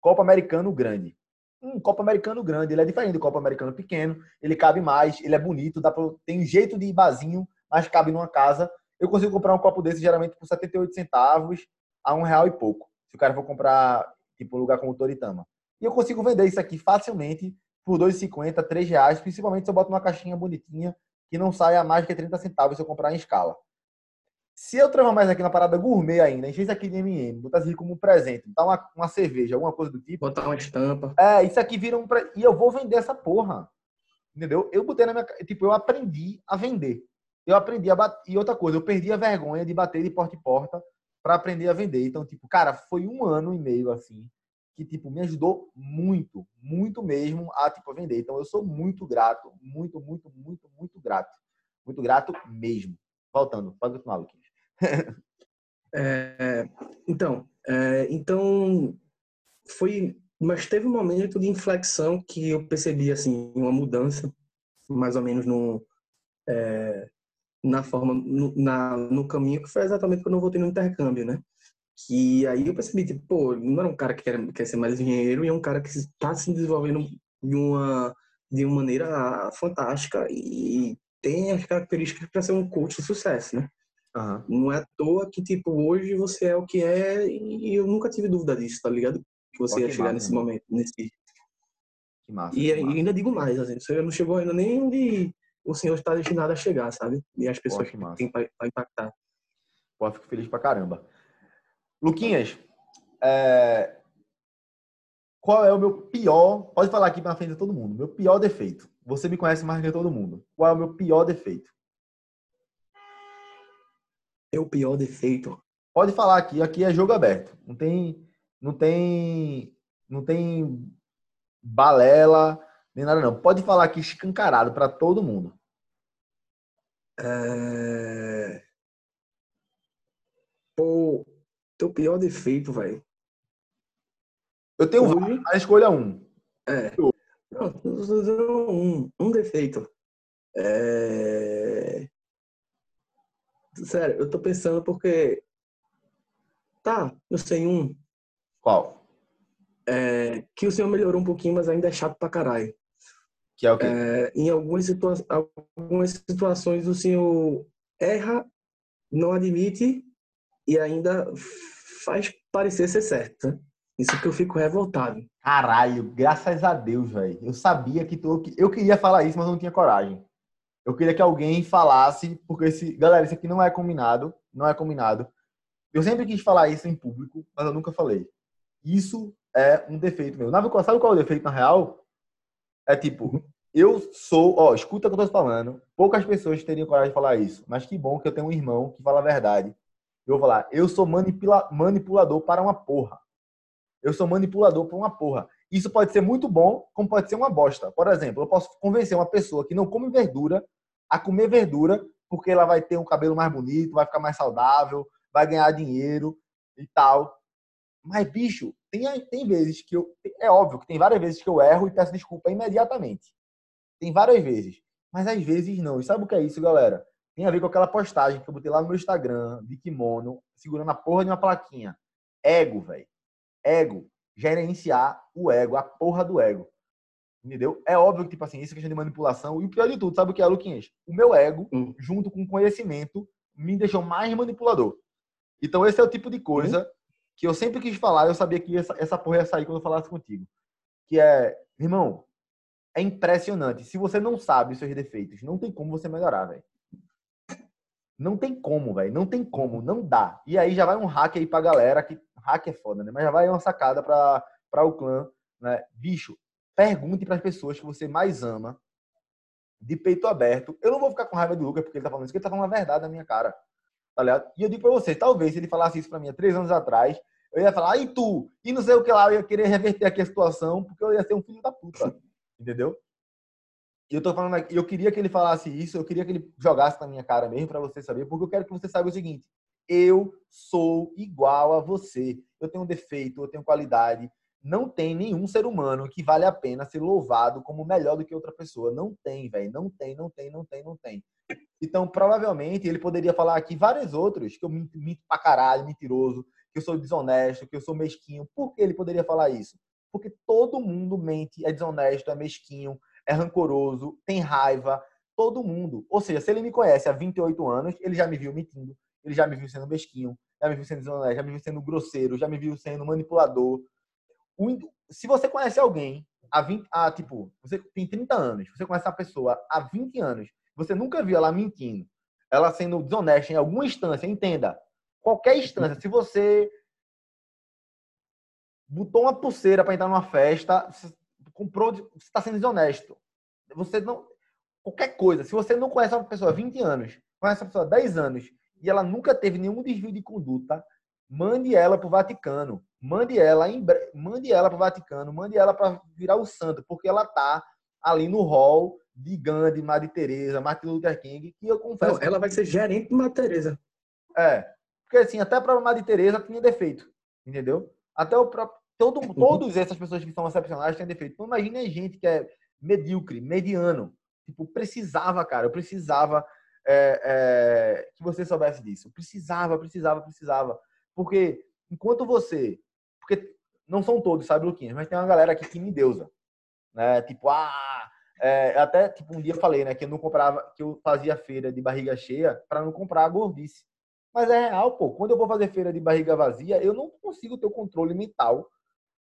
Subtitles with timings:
[0.00, 1.16] Copo americano grande.
[1.62, 5.36] Um copo americano grande, ele é diferente do copo americano pequeno, ele cabe mais, ele
[5.36, 8.68] é bonito, dá pra, tem jeito de basinho, mas cabe numa casa.
[8.98, 11.64] Eu consigo comprar um copo desse geralmente por 78 centavos
[12.04, 12.88] a um real e pouco.
[13.10, 15.46] Se o cara for comprar, tipo, um lugar como Toritama.
[15.80, 19.90] E eu consigo vender isso aqui facilmente por 2,50, 3 reais, principalmente se eu boto
[19.90, 20.96] numa caixinha bonitinha
[21.28, 23.56] que não saia mais que 30 centavos se eu comprar em escala.
[24.54, 27.58] Se eu transformar mais aqui na parada gourmet ainda, encher isso aqui de MM, botar
[27.58, 30.26] isso aqui como um presente, botar uma, uma cerveja, alguma coisa do tipo.
[30.26, 31.14] Botar uma estampa.
[31.18, 32.06] É, isso aqui vira um.
[32.06, 32.30] Pre...
[32.36, 33.68] E eu vou vender essa porra.
[34.36, 34.70] Entendeu?
[34.72, 35.24] Eu botei na minha.
[35.46, 37.02] Tipo, eu aprendi a vender.
[37.46, 38.30] Eu aprendi a bater.
[38.30, 40.82] E outra coisa, eu perdi a vergonha de bater de porta em porta
[41.22, 42.06] para aprender a vender.
[42.06, 44.28] Então, tipo, cara, foi um ano e meio assim
[44.74, 48.18] que tipo me ajudou muito, muito mesmo a tipo vender.
[48.18, 51.30] Então eu sou muito grato, muito, muito, muito, muito grato,
[51.84, 52.96] muito grato mesmo.
[53.32, 54.46] Voltando, pode continuar, Luquinhas.
[55.94, 56.68] é,
[57.06, 58.98] então, é, então
[59.68, 64.34] foi, mas teve um momento de inflexão que eu percebi assim uma mudança,
[64.88, 65.84] mais ou menos no
[66.48, 67.10] é,
[67.62, 71.40] na forma, no, na, no caminho que foi exatamente quando eu voltei no intercâmbio, né?
[72.06, 74.98] Que aí eu percebi, tipo, pô, não era um cara que quer, quer ser mais
[74.98, 77.06] engenheiro, e é um cara que está se desenvolvendo
[77.42, 78.14] de uma,
[78.50, 83.68] de uma maneira fantástica e tem as características para ser um coach de sucesso, né?
[84.16, 84.44] Uhum.
[84.48, 88.10] Não é à toa que, tipo, hoje você é o que é e eu nunca
[88.10, 89.22] tive dúvida disso, tá ligado?
[89.52, 90.92] Que você Pô, ia chegar massa, nesse momento, nesse...
[90.92, 91.12] Que
[92.32, 92.58] massa.
[92.58, 92.96] E, que massa.
[92.96, 95.32] ainda digo mais, assim, você não chegou ainda nem onde
[95.64, 97.24] o senhor está destinado a chegar, sabe?
[97.36, 99.12] E as pessoas Pô, que, tem para impactar.
[99.98, 101.06] Pô, fico feliz pra caramba.
[102.00, 102.58] Luquinhas,
[103.22, 104.00] é...
[105.40, 106.72] qual é o meu pior...
[106.74, 107.94] Pode falar aqui na frente de todo mundo.
[107.94, 108.90] Meu pior defeito.
[109.04, 110.44] Você me conhece mais que todo mundo.
[110.56, 111.70] Qual é o meu pior defeito?
[114.56, 115.62] O pior defeito.
[115.94, 117.56] Pode falar aqui, aqui é jogo aberto.
[117.66, 118.28] Não tem,
[118.60, 119.76] não tem,
[120.08, 120.92] não tem
[121.62, 122.60] balela
[122.94, 123.40] nem nada não.
[123.40, 125.58] Pode falar aqui escancarado para todo mundo.
[127.18, 128.64] É...
[130.76, 131.26] Pô,
[131.78, 133.04] teu pior defeito, velho.
[134.78, 135.42] Eu tenho Hoje...
[135.52, 136.26] a escolha um.
[136.66, 136.92] É.
[137.54, 139.88] Um, um defeito.
[140.56, 142.08] É...
[143.74, 145.42] Sério, eu tô pensando porque.
[146.82, 147.96] Tá, eu sei um.
[148.60, 149.06] Qual?
[149.86, 152.74] É, que o senhor melhorou um pouquinho, mas ainda é chato pra caralho.
[153.62, 153.86] Que é o quê?
[153.86, 157.64] É, em algumas, situa algumas situações o senhor
[158.00, 158.44] erra,
[159.08, 160.02] não admite
[160.66, 161.32] e ainda
[162.04, 163.46] faz parecer ser certo.
[163.46, 163.58] Né?
[164.00, 165.24] Isso que eu fico revoltado.
[165.40, 167.38] Caralho, graças a Deus, velho.
[167.40, 168.42] Eu sabia que tu.
[168.56, 170.20] Eu queria falar isso, mas não tinha coragem.
[170.84, 172.96] Eu queria que alguém falasse, porque esse.
[172.96, 174.34] Galera, isso aqui não é combinado.
[174.52, 175.28] Não é combinado.
[175.94, 178.28] Eu sempre quis falar isso em público, mas eu nunca falei.
[178.84, 180.50] Isso é um defeito meu.
[180.50, 182.01] Sabe qual é o defeito na real?
[182.88, 183.42] É tipo, uhum.
[183.72, 185.80] eu sou, ó, escuta o que eu tô falando.
[185.96, 188.92] Poucas pessoas teriam coragem de falar isso, mas que bom que eu tenho um irmão
[188.92, 189.74] que fala a verdade.
[190.26, 193.18] Eu vou falar, eu sou manipula, manipulador para uma porra.
[194.02, 195.48] Eu sou manipulador para uma porra.
[195.70, 197.90] Isso pode ser muito bom, como pode ser uma bosta.
[197.92, 200.64] Por exemplo, eu posso convencer uma pessoa que não come verdura
[201.08, 205.06] a comer verdura porque ela vai ter um cabelo mais bonito, vai ficar mais saudável,
[205.32, 206.36] vai ganhar dinheiro
[206.78, 207.36] e tal.
[208.04, 210.12] Mas, bicho, tem, tem vezes que eu.
[210.40, 213.32] É óbvio que tem várias vezes que eu erro e peço desculpa imediatamente.
[214.00, 214.82] Tem várias vezes.
[215.12, 216.00] Mas às vezes não.
[216.00, 217.06] E sabe o que é isso, galera?
[217.36, 220.42] Tem a ver com aquela postagem que eu botei lá no meu Instagram, de kimono,
[220.56, 221.96] segurando a porra de uma plaquinha.
[222.42, 223.06] Ego, velho.
[223.64, 224.08] Ego.
[224.36, 226.68] Gerenciar o ego, a porra do ego.
[227.44, 227.82] Entendeu?
[227.86, 229.60] É óbvio que, tipo assim, isso é questão de manipulação.
[229.60, 230.90] E o pior de tudo, sabe o que é, Luquinhas?
[231.06, 231.94] O meu ego, hum.
[231.98, 234.96] junto com o conhecimento, me deixou mais manipulador.
[235.60, 237.01] Então, esse é o tipo de coisa hum.
[237.42, 238.28] Que eu sempre quis falar.
[238.28, 240.46] Eu sabia que essa, essa porra ia sair quando eu falasse contigo.
[241.08, 242.24] Que é, irmão,
[242.96, 243.82] é impressionante.
[243.82, 246.62] Se você não sabe os seus defeitos, não tem como você melhorar, velho.
[248.16, 249.12] Não tem como, velho.
[249.12, 249.82] Não tem como.
[249.82, 250.40] Não dá.
[250.46, 253.10] E aí já vai um hack aí pra galera, que hack é foda, né?
[253.10, 255.28] Mas já vai uma sacada pra, pra o clã,
[255.60, 255.84] né?
[255.94, 256.38] Bicho,
[256.76, 258.80] pergunte para as pessoas que você mais ama,
[259.80, 260.78] de peito aberto.
[260.80, 262.44] Eu não vou ficar com raiva do Lucas porque ele tá falando isso, porque ele
[262.44, 263.52] tá falando a verdade na minha cara.
[264.14, 264.48] Tá ligado?
[264.56, 266.70] E eu digo para você, talvez se ele falasse isso para mim há três anos
[266.70, 267.18] atrás,
[267.54, 268.50] eu ia falar, e tu?
[268.64, 271.12] E não sei o que lá, eu ia querer reverter aqui a situação, porque eu
[271.12, 272.16] ia ser um filho da puta.
[272.58, 272.96] Entendeu?
[274.10, 276.52] E eu tô falando aqui, eu queria que ele falasse isso, eu queria que ele
[276.58, 279.12] jogasse na minha cara mesmo para você saber, porque eu quero que você saiba o
[279.12, 279.48] seguinte:
[279.88, 282.38] eu sou igual a você.
[282.60, 284.30] Eu tenho defeito, eu tenho qualidade,
[284.62, 288.34] não tem nenhum ser humano que vale a pena ser louvado como melhor do que
[288.34, 288.92] outra pessoa.
[288.92, 289.72] Não tem, velho.
[289.72, 291.24] Não tem, não tem, não tem, não tem.
[291.80, 296.46] Então, provavelmente, ele poderia falar aqui vários outros que eu minto, minto pra caralho, mentiroso,
[296.72, 298.48] que eu sou desonesto, que eu sou mesquinho.
[298.54, 299.78] Por que ele poderia falar isso?
[300.10, 305.02] Porque todo mundo mente, é desonesto, é mesquinho, é rancoroso, tem raiva.
[305.36, 306.04] Todo mundo.
[306.10, 309.34] Ou seja, se ele me conhece há 28 anos, ele já me viu mentindo, ele
[309.34, 312.36] já me viu sendo mesquinho, já me viu sendo desonesto, já me viu sendo grosseiro,
[312.36, 313.80] já me viu sendo manipulador,
[315.10, 319.12] se você conhece alguém há 20, há, tipo, você tem 30 anos, você conhece a
[319.12, 322.06] pessoa há 20 anos, você nunca viu ela mentindo,
[322.50, 324.78] ela sendo desonesta em alguma instância, entenda,
[325.22, 326.70] qualquer instância, se você
[328.86, 330.90] botou uma pulseira para entrar numa festa,
[331.54, 333.16] comprou, você está sendo desonesto.
[333.74, 334.26] Você não
[334.82, 337.88] qualquer coisa, se você não conhece uma pessoa há 20 anos, conhece uma pessoa há
[337.88, 340.84] 10 anos e ela nunca teve nenhum desvio de conduta,
[341.30, 345.72] mande ela para o Vaticano, mande ela em, mande ela para o Vaticano, mande ela
[345.72, 347.64] para virar o santo, porque ela tá
[348.02, 352.14] ali no hall de Gandhi, Madre Teresa, Martin Luther King, que eu confesso.
[352.14, 353.78] Não, ela vai ser gerente de Madre Teresa.
[354.36, 354.68] É,
[355.12, 357.06] porque assim, até para Madre Teresa tinha defeito,
[357.46, 357.94] entendeu?
[358.16, 361.34] Até o próprio todo, todas essas pessoas que são excepcionais têm defeito.
[361.34, 362.48] Então a gente que é
[362.80, 366.42] medíocre, mediano, tipo precisava, cara, eu precisava
[366.88, 369.08] é, é, que você soubesse disso.
[369.08, 370.80] Eu precisava, precisava, precisava.
[371.14, 372.80] Porque enquanto você.
[373.20, 373.54] Porque
[373.86, 374.94] não são todos, sabe, Luquinhas?
[374.94, 376.30] Mas tem uma galera aqui que me deusa.
[376.94, 377.20] Né?
[377.20, 378.08] Tipo, ah.
[378.40, 381.36] É, até tipo um dia eu falei, né, que eu não comprava, que eu fazia
[381.36, 383.84] feira de barriga cheia para não comprar a gordice.
[384.34, 385.12] Mas é real, pô.
[385.12, 388.68] Quando eu vou fazer feira de barriga vazia, eu não consigo ter o controle mental.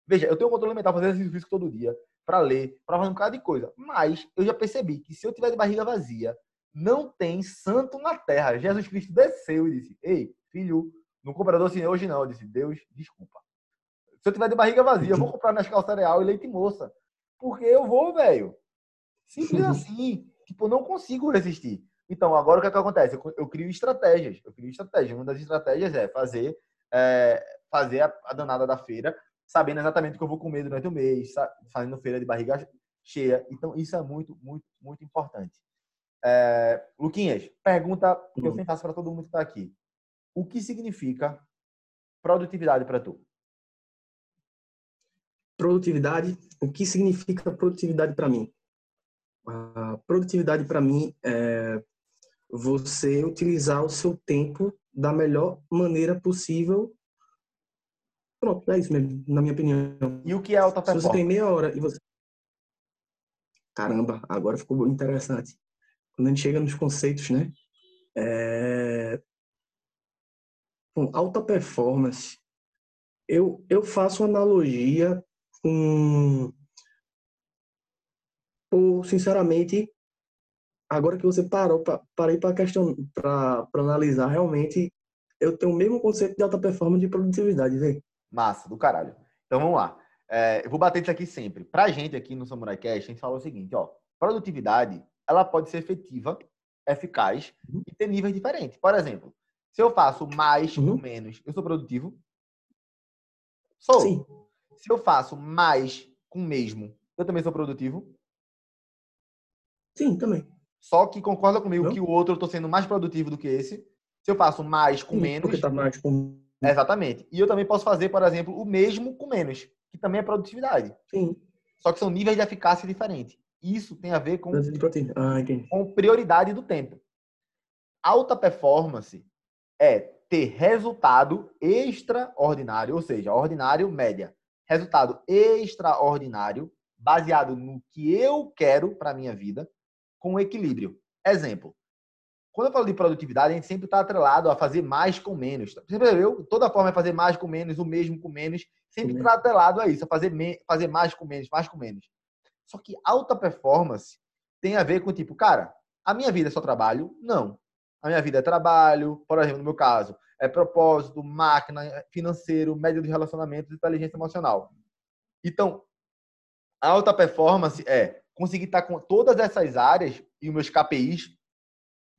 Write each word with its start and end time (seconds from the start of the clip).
Veja, 0.06 0.26
eu 0.26 0.36
tenho 0.36 0.48
o 0.48 0.52
controle 0.52 0.74
mental 0.74 0.92
fazer 0.92 1.06
exercício 1.06 1.32
físico 1.32 1.50
todo 1.50 1.70
dia, 1.70 1.96
para 2.24 2.40
ler, 2.40 2.80
para 2.86 2.98
fazer 2.98 3.10
um 3.10 3.14
bocado 3.14 3.36
de 3.36 3.42
coisa. 3.42 3.72
Mas 3.76 4.26
eu 4.36 4.44
já 4.44 4.54
percebi 4.54 5.00
que 5.00 5.14
se 5.14 5.26
eu 5.26 5.32
tiver 5.32 5.50
de 5.50 5.56
barriga 5.56 5.84
vazia, 5.84 6.36
não 6.72 7.08
tem 7.08 7.42
santo 7.42 7.98
na 7.98 8.16
terra. 8.16 8.58
Jesus 8.58 8.86
Cristo 8.86 9.12
desceu 9.12 9.66
e 9.66 9.80
disse: 9.80 9.98
Ei, 10.02 10.34
filho, 10.50 10.92
não 11.22 11.32
compra 11.32 11.58
doce 11.58 11.84
hoje 11.86 12.06
não. 12.06 12.20
Eu 12.20 12.26
disse: 12.26 12.46
Deus, 12.46 12.78
desculpa. 12.92 13.40
Se 14.20 14.28
eu 14.28 14.32
tiver 14.32 14.48
de 14.48 14.54
barriga 14.54 14.82
vazia, 14.82 15.10
eu 15.10 15.16
vou 15.16 15.32
comprar 15.32 15.52
Nescau 15.52 15.84
cereal 15.84 16.20
e 16.20 16.24
leite 16.24 16.46
moça. 16.46 16.92
Porque 17.38 17.64
eu 17.64 17.86
vou, 17.86 18.14
velho. 18.14 18.54
Simples 19.26 19.62
assim. 19.64 20.30
Tipo, 20.44 20.66
eu 20.66 20.68
não 20.68 20.84
consigo 20.84 21.30
resistir. 21.30 21.82
Então, 22.10 22.34
agora 22.34 22.58
o 22.58 22.60
que, 22.60 22.66
é 22.66 22.70
que 22.72 22.76
acontece? 22.76 23.14
Eu, 23.14 23.34
eu, 23.38 23.48
crio 23.48 23.70
estratégias. 23.70 24.42
Eu 24.44 24.52
crio 24.52 24.68
estratégias. 24.68 25.16
Uma 25.16 25.24
das 25.24 25.38
estratégias 25.38 25.94
é 25.94 26.08
fazer, 26.08 26.58
é, 26.92 27.40
fazer 27.70 28.00
a, 28.00 28.12
a, 28.24 28.34
danada 28.34 28.66
da 28.66 28.76
feira, 28.76 29.16
sabendo 29.46 29.78
exatamente 29.78 30.16
o 30.16 30.18
que 30.18 30.24
eu 30.24 30.28
vou 30.28 30.38
comer 30.38 30.64
durante 30.64 30.88
o 30.88 30.90
mês, 30.90 31.32
fazendo 31.72 32.00
feira 32.00 32.18
de 32.18 32.26
barriga 32.26 32.68
cheia. 33.04 33.46
Então, 33.48 33.76
isso 33.76 33.94
é 33.94 34.02
muito, 34.02 34.36
muito, 34.42 34.64
muito 34.82 35.04
importante. 35.04 35.56
É, 36.24 36.84
Luquinhas, 36.98 37.48
pergunta 37.62 38.16
que 38.34 38.40
eu 38.40 38.46
hum. 38.46 38.50
sempre 38.50 38.64
faço 38.64 38.82
para 38.82 38.92
todo 38.92 39.08
mundo 39.08 39.22
que 39.22 39.28
está 39.28 39.40
aqui. 39.40 39.72
O 40.34 40.44
que 40.44 40.60
significa 40.60 41.40
produtividade 42.20 42.84
para 42.84 42.98
tu? 42.98 43.24
Produtividade, 45.56 46.36
o 46.60 46.72
que 46.72 46.84
significa 46.84 47.52
produtividade 47.52 48.16
para 48.16 48.28
mim? 48.28 48.52
A 49.46 49.96
produtividade 50.06 50.64
para 50.64 50.80
mim 50.80 51.14
é 51.22 51.82
você 52.52 53.24
utilizar 53.24 53.84
o 53.84 53.88
seu 53.88 54.16
tempo 54.16 54.72
da 54.92 55.12
melhor 55.12 55.62
maneira 55.70 56.20
possível. 56.20 56.94
Pronto, 58.40 58.70
é 58.70 58.78
isso 58.78 58.92
mesmo, 58.92 59.22
na 59.28 59.40
minha 59.40 59.52
opinião. 59.52 60.22
E 60.24 60.34
o 60.34 60.42
que 60.42 60.54
é 60.54 60.58
alta 60.58 60.80
performance? 60.80 61.06
Se 61.06 61.08
você 61.08 61.16
tem 61.16 61.26
meia 61.26 61.46
hora 61.46 61.76
e 61.76 61.80
você. 61.80 61.98
Caramba, 63.74 64.22
agora 64.28 64.56
ficou 64.56 64.86
interessante. 64.86 65.58
Quando 66.12 66.28
a 66.28 66.30
gente 66.30 66.42
chega 66.42 66.58
nos 66.58 66.74
conceitos, 66.74 67.30
né? 67.30 67.52
É... 68.16 69.22
Com 70.94 71.10
alta 71.14 71.40
performance, 71.40 72.38
eu, 73.28 73.64
eu 73.68 73.82
faço 73.82 74.24
analogia 74.24 75.24
com. 75.62 76.52
Ou, 78.72 79.04
sinceramente, 79.04 79.92
agora 80.90 81.16
que 81.16 81.24
você 81.24 81.44
parou, 81.44 81.84
parei 82.16 82.36
para 82.36 82.54
questão 82.54 82.96
para 83.14 83.68
analisar, 83.74 84.26
realmente 84.26 84.92
eu 85.40 85.56
tenho 85.56 85.72
o 85.72 85.76
mesmo 85.76 86.00
conceito 86.00 86.36
de 86.36 86.42
alta 86.42 86.58
performance 86.58 87.00
de 87.00 87.08
produtividade, 87.08 87.78
velho. 87.78 88.02
Massa, 88.30 88.68
do 88.68 88.76
caralho. 88.76 89.14
Então 89.46 89.60
vamos 89.60 89.76
lá. 89.76 89.98
É, 90.28 90.64
eu 90.64 90.70
vou 90.70 90.78
bater 90.78 91.00
isso 91.00 91.10
aqui 91.10 91.24
sempre. 91.24 91.64
Pra 91.64 91.88
gente 91.88 92.14
aqui 92.14 92.34
no 92.34 92.44
Samurai 92.44 92.76
Cash, 92.76 93.04
a 93.04 93.06
gente 93.06 93.20
fala 93.20 93.36
o 93.36 93.40
seguinte, 93.40 93.74
ó. 93.74 93.88
Produtividade, 94.18 95.02
ela 95.26 95.44
pode 95.44 95.70
ser 95.70 95.78
efetiva, 95.78 96.38
eficaz 96.86 97.54
uhum. 97.68 97.82
e 97.86 97.94
ter 97.94 98.06
níveis 98.06 98.34
diferentes. 98.34 98.76
Por 98.76 98.94
exemplo, 98.94 99.34
se 99.72 99.80
eu 99.80 99.90
faço 99.92 100.26
mais 100.26 100.76
uhum. 100.76 100.96
com 100.96 101.02
menos, 101.02 101.40
eu 101.46 101.52
sou 101.52 101.62
produtivo? 101.62 102.16
Sou. 103.78 104.00
Sim. 104.00 104.24
Se 104.76 104.92
eu 104.92 104.98
faço 104.98 105.36
mais 105.36 106.06
com 106.28 106.40
mesmo, 106.40 106.94
eu 107.16 107.24
também 107.24 107.42
sou 107.42 107.52
produtivo? 107.52 108.14
Sim, 109.96 110.16
também. 110.16 110.46
Só 110.80 111.06
que 111.06 111.20
concorda 111.20 111.60
comigo 111.60 111.84
Não? 111.84 111.92
que 111.92 112.00
o 112.00 112.08
outro 112.08 112.32
eu 112.32 112.36
estou 112.36 112.48
sendo 112.48 112.68
mais 112.68 112.86
produtivo 112.86 113.30
do 113.30 113.38
que 113.38 113.46
esse. 113.46 113.86
Se 114.22 114.30
eu 114.30 114.34
faço 114.34 114.64
mais 114.64 115.02
com 115.02 115.16
Sim, 115.16 115.20
menos. 115.20 115.42
Porque 115.42 115.60
tá 115.60 115.70
mais 115.70 115.96
com. 115.98 116.40
Exatamente. 116.62 117.26
E 117.30 117.38
eu 117.38 117.46
também 117.46 117.64
posso 117.64 117.84
fazer, 117.84 118.08
por 118.08 118.22
exemplo, 118.22 118.58
o 118.58 118.64
mesmo 118.64 119.14
com 119.16 119.26
menos, 119.26 119.68
que 119.90 119.98
também 119.98 120.20
é 120.20 120.24
produtividade. 120.24 120.94
Sim. 121.08 121.36
Só 121.78 121.92
que 121.92 121.98
são 121.98 122.10
níveis 122.10 122.36
de 122.36 122.42
eficácia 122.42 122.86
diferentes. 122.86 123.38
Isso 123.62 123.96
tem 123.96 124.12
a 124.12 124.18
ver 124.18 124.38
com, 124.38 124.52
ah, 124.54 125.68
com 125.68 125.92
prioridade 125.92 126.52
do 126.52 126.62
tempo. 126.62 127.00
Alta 128.02 128.34
performance 128.34 129.24
é 129.78 129.98
ter 130.28 130.54
resultado 130.56 131.50
extraordinário, 131.60 132.94
ou 132.94 133.02
seja, 133.02 133.34
ordinário, 133.34 133.90
média. 133.90 134.34
Resultado 134.66 135.20
extraordinário, 135.26 136.72
baseado 136.96 137.56
no 137.56 137.82
que 137.92 138.12
eu 138.12 138.50
quero 138.50 138.94
para 138.94 139.12
minha 139.12 139.34
vida, 139.34 139.68
com 140.20 140.38
equilíbrio. 140.38 140.96
Exemplo. 141.26 141.74
Quando 142.52 142.68
eu 142.68 142.72
falo 142.72 142.84
de 142.84 142.94
produtividade, 142.94 143.52
a 143.52 143.54
gente 143.54 143.66
sempre 143.66 143.86
está 143.86 144.00
atrelado 144.00 144.50
a 144.50 144.56
fazer 144.56 144.82
mais 144.82 145.18
com 145.18 145.34
menos. 145.34 145.72
Você 145.74 145.98
percebeu? 145.98 146.44
Toda 146.44 146.70
forma 146.70 146.90
é 146.90 146.92
fazer 146.92 147.12
mais 147.12 147.36
com 147.36 147.48
menos, 147.48 147.78
o 147.78 147.84
mesmo 147.84 148.20
com 148.20 148.28
menos. 148.28 148.66
Sempre 148.90 149.16
está 149.16 149.34
atrelado 149.34 149.80
a 149.80 149.86
isso, 149.86 150.04
a 150.04 150.06
fazer, 150.06 150.32
fazer 150.66 150.88
mais 150.88 151.14
com 151.14 151.24
menos, 151.24 151.48
mais 151.50 151.68
com 151.68 151.76
menos. 151.78 152.08
Só 152.66 152.78
que 152.78 152.94
alta 153.04 153.34
performance 153.34 154.18
tem 154.60 154.76
a 154.76 154.82
ver 154.82 155.00
com 155.00 155.12
tipo, 155.12 155.34
cara, 155.34 155.72
a 156.04 156.12
minha 156.12 156.30
vida 156.30 156.48
é 156.48 156.52
só 156.52 156.60
trabalho? 156.60 157.16
Não. 157.22 157.58
A 158.02 158.08
minha 158.08 158.20
vida 158.20 158.38
é 158.38 158.42
trabalho, 158.42 159.24
por 159.28 159.38
exemplo, 159.38 159.58
no 159.58 159.64
meu 159.64 159.74
caso, 159.74 160.16
é 160.40 160.48
propósito, 160.48 161.22
máquina, 161.22 161.82
financeiro, 162.10 162.74
médio 162.74 163.02
de 163.02 163.08
relacionamento, 163.08 163.74
inteligência 163.74 164.16
emocional. 164.16 164.72
Então, 165.44 165.84
alta 166.80 167.12
performance 167.14 167.84
é 167.86 168.22
conseguir 168.40 168.64
estar 168.64 168.80
com 168.80 168.98
todas 168.98 169.38
essas 169.38 169.76
áreas 169.76 170.22
e 170.40 170.48
os 170.48 170.54
meus 170.54 170.70
KPIs. 170.70 171.28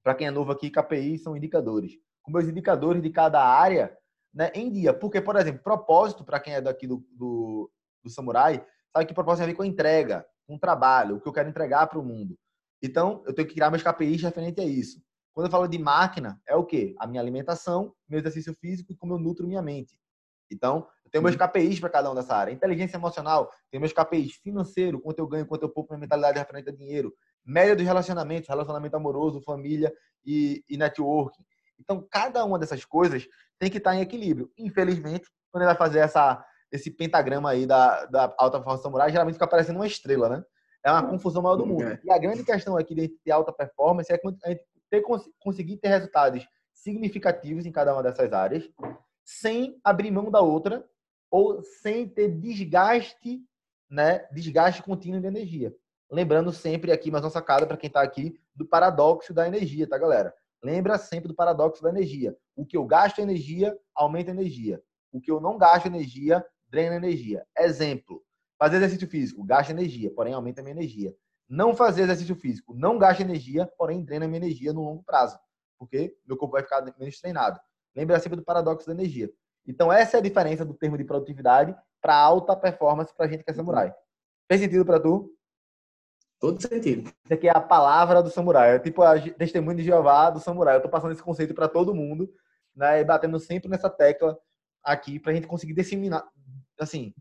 Para 0.04 0.14
quem 0.14 0.28
é 0.28 0.32
novo 0.32 0.52
aqui, 0.52 0.70
KPIs 0.70 1.24
são 1.24 1.36
indicadores. 1.36 1.94
Com 2.22 2.32
meus 2.32 2.48
indicadores 2.48 3.02
de 3.02 3.10
cada 3.10 3.44
área 3.44 3.98
né, 4.32 4.52
em 4.54 4.72
dia. 4.72 4.94
Porque, 4.94 5.20
por 5.20 5.36
exemplo, 5.36 5.64
propósito, 5.64 6.24
para 6.24 6.40
quem 6.40 6.54
é 6.54 6.62
daqui 6.62 6.86
do, 6.86 7.04
do, 7.10 7.72
do 8.04 8.10
Samurai, 8.12 8.64
sabe 8.94 9.08
que 9.08 9.16
propósito 9.16 9.40
tem 9.40 9.46
a 9.46 9.52
ver 9.52 9.58
com 9.58 9.66
entrega, 9.66 10.24
com 10.46 10.60
trabalho, 10.60 11.16
o 11.16 11.22
que 11.22 11.28
eu 11.28 11.34
quero 11.34 11.50
entregar 11.50 11.88
para 11.88 11.98
o 11.98 12.06
mundo. 12.06 12.38
Então, 12.84 13.24
eu 13.26 13.34
tenho 13.34 13.48
que 13.48 13.56
criar 13.56 13.72
meus 13.72 13.82
KPIs 13.82 14.22
referente 14.22 14.62
a 14.62 14.66
isso. 14.66 15.02
Quando 15.34 15.48
eu 15.48 15.52
falo 15.52 15.68
de 15.68 15.80
máquina, 15.80 16.40
é 16.48 16.56
o 16.56 16.64
quê? 16.64 16.94
A 17.00 17.08
minha 17.08 17.22
alimentação, 17.22 17.96
meu 18.08 18.20
exercício 18.20 18.56
físico 18.62 18.92
e 18.92 18.96
como 18.96 19.16
eu 19.16 19.18
nutro 19.18 19.48
minha 19.48 19.62
mente. 19.64 19.98
Então, 20.52 20.88
eu 21.06 21.12
tenho 21.12 21.24
meus 21.24 21.36
KPIs 21.36 21.80
para 21.80 21.90
cada 21.90 22.12
um 22.12 22.16
dessa 22.16 22.36
área. 22.36 22.52
Inteligência 22.52 22.98
emocional, 22.98 23.50
tenho 23.70 23.82
meus 23.82 23.94
KPIs 23.94 24.36
financeiro, 24.36 25.00
quanto 25.00 25.20
eu 25.20 25.28
ganho, 25.28 25.46
quanto 25.46 25.64
eu 25.64 25.70
poupo, 25.70 25.94
minha 25.94 26.02
mentalidade 26.02 26.38
referente 26.38 26.70
a 26.70 26.74
dinheiro. 26.74 27.14
Média 27.46 27.76
dos 27.76 27.86
relacionamentos, 27.86 28.50
relacionamento 28.50 28.96
amoroso, 28.96 29.42
família 29.42 29.92
e, 30.26 30.64
e 30.70 30.78
networking. 30.78 31.44
Então, 31.80 32.06
cada 32.10 32.44
uma 32.46 32.60
dessas 32.60 32.86
coisas 32.86 33.28
tem 33.58 33.70
que 33.70 33.78
estar 33.78 33.96
em 33.96 34.02
equilíbrio. 34.02 34.52
Infelizmente, 34.58 35.28
quando 35.52 35.64
ele 35.64 35.74
vai 35.74 35.78
fazer 35.78 36.00
essa, 36.00 36.44
esse 36.72 36.92
pentagrama 36.92 37.50
aí 37.50 37.66
da, 37.66 38.06
da 38.06 38.34
alta 38.38 38.58
performance 38.58 38.84
samurai, 38.84 39.12
geralmente 39.12 39.36
fica 39.36 39.48
parecendo 39.48 39.80
uma 39.80 39.88
estrela, 39.88 40.30
né? 40.30 40.44
É 40.84 40.92
uma 40.92 41.08
confusão 41.08 41.44
maior 41.44 41.58
do 41.58 41.66
mundo. 41.66 41.84
É. 41.84 42.00
E 42.04 42.12
a 42.12 42.18
grande 42.18 42.44
questão 42.44 42.76
aqui 42.76 42.96
de 42.96 43.08
ter 43.08 43.32
alta 43.32 43.52
performance 43.52 44.12
é 44.12 44.16
a 44.16 44.30
gente 44.30 44.66
ter, 44.90 45.04
conseguir 45.40 45.78
ter 45.78 45.90
resultados 45.90 46.48
significativos 46.74 47.66
em 47.66 47.72
cada 47.72 47.94
uma 47.94 48.02
dessas 48.02 48.34
áreas 48.34 48.68
sem 49.24 49.80
abrir 49.84 50.12
mão 50.12 50.30
da 50.30 50.42
outra 50.42 50.88
ou 51.30 51.62
sem 51.64 52.08
ter 52.08 52.30
desgaste, 52.30 53.42
né, 53.90 54.28
desgaste 54.32 54.84
contínuo 54.84 55.22
de 55.22 55.28
energia. 55.28 55.76
Lembrando 56.10 56.52
sempre 56.52 56.92
aqui, 56.92 57.10
mais 57.10 57.24
uma 57.24 57.30
sacada 57.30 57.66
para 57.66 57.78
quem 57.78 57.88
está 57.88 58.02
aqui, 58.02 58.38
do 58.54 58.66
paradoxo 58.66 59.34
da 59.34 59.48
energia, 59.48 59.88
tá, 59.88 59.98
galera? 59.98 60.34
Lembra 60.62 60.98
sempre 60.98 61.30
do 61.30 61.34
paradoxo 61.34 61.82
da 61.82 61.90
energia. 61.90 62.36
O 62.56 62.66
que 62.66 62.76
eu 62.76 62.86
gasto 62.86 63.20
energia, 63.20 63.78
aumenta 63.96 64.32
energia. 64.32 64.84
O 65.12 65.22
que 65.22 65.32
eu 65.32 65.40
não 65.40 65.58
gasto 65.58 65.86
energia, 65.86 66.46
drena 66.68 66.96
energia. 66.96 67.46
Exemplo, 67.58 68.24
fazer 68.60 68.78
exercício 68.78 69.08
físico, 69.08 69.44
gasta 69.44 69.72
energia, 69.72 70.12
porém 70.12 70.34
aumenta 70.34 70.62
a 70.62 70.64
minha 70.64 70.76
energia. 70.76 71.16
Não 71.50 71.76
fazer 71.76 72.04
exercício 72.04 72.36
físico, 72.36 72.74
não 72.74 72.98
gasta 72.98 73.24
energia, 73.24 73.66
porém 73.78 74.04
drena 74.04 74.28
minha 74.28 74.38
energia 74.38 74.72
no 74.72 74.84
longo 74.84 75.04
prazo. 75.04 75.40
Porque 75.80 76.16
meu 76.28 76.38
corpo 76.38 76.54
vai 76.54 76.64
ficar 76.64 76.82
menos 77.00 77.20
treinado. 77.20 77.60
Lembra 77.96 78.20
sempre 78.20 78.38
do 78.38 78.44
paradoxo 78.44 78.88
da 78.88 78.94
energia. 78.94 79.32
Então, 79.68 79.92
essa 79.92 80.18
é 80.18 80.20
a 80.20 80.24
diferença 80.24 80.66
do 80.66 80.74
termo 80.74 80.98
de 80.98 81.04
produtividade 81.04 81.76
para 82.02 82.16
alta 82.16 82.56
performance 82.56 83.14
para 83.16 83.26
a 83.26 83.30
gente 83.30 83.44
que 83.44 83.52
é 83.52 83.54
samurai. 83.54 83.94
Fez 84.48 84.62
sentido 84.62 84.86
para 84.86 85.00
tu? 85.00 85.34
Todo 86.40 86.60
sentido. 86.62 87.12
Isso 87.24 87.34
aqui 87.34 87.48
é 87.48 87.52
a 87.56 87.62
palavra 87.62 88.24
do 88.24 88.32
samurai. 88.32 88.76
É 88.76 88.80
tipo 88.80 89.04
a 89.04 89.20
testemunho 89.20 89.78
de 89.78 89.84
Jeová 89.84 90.32
do 90.32 90.40
samurai. 90.40 90.76
Eu 90.76 90.80
estou 90.80 90.92
passando 90.92 91.12
esse 91.12 91.22
conceito 91.22 91.54
para 91.54 91.68
todo 91.68 91.94
mundo, 91.94 92.34
né? 92.76 93.00
E 93.00 93.04
batendo 93.04 93.40
sempre 93.40 93.70
nessa 93.70 93.90
tecla 93.90 94.38
aqui 94.84 95.20
para 95.20 95.32
a 95.32 95.36
gente 95.36 95.46
conseguir 95.46 95.74
disseminar, 95.74 96.28
assim, 96.80 97.14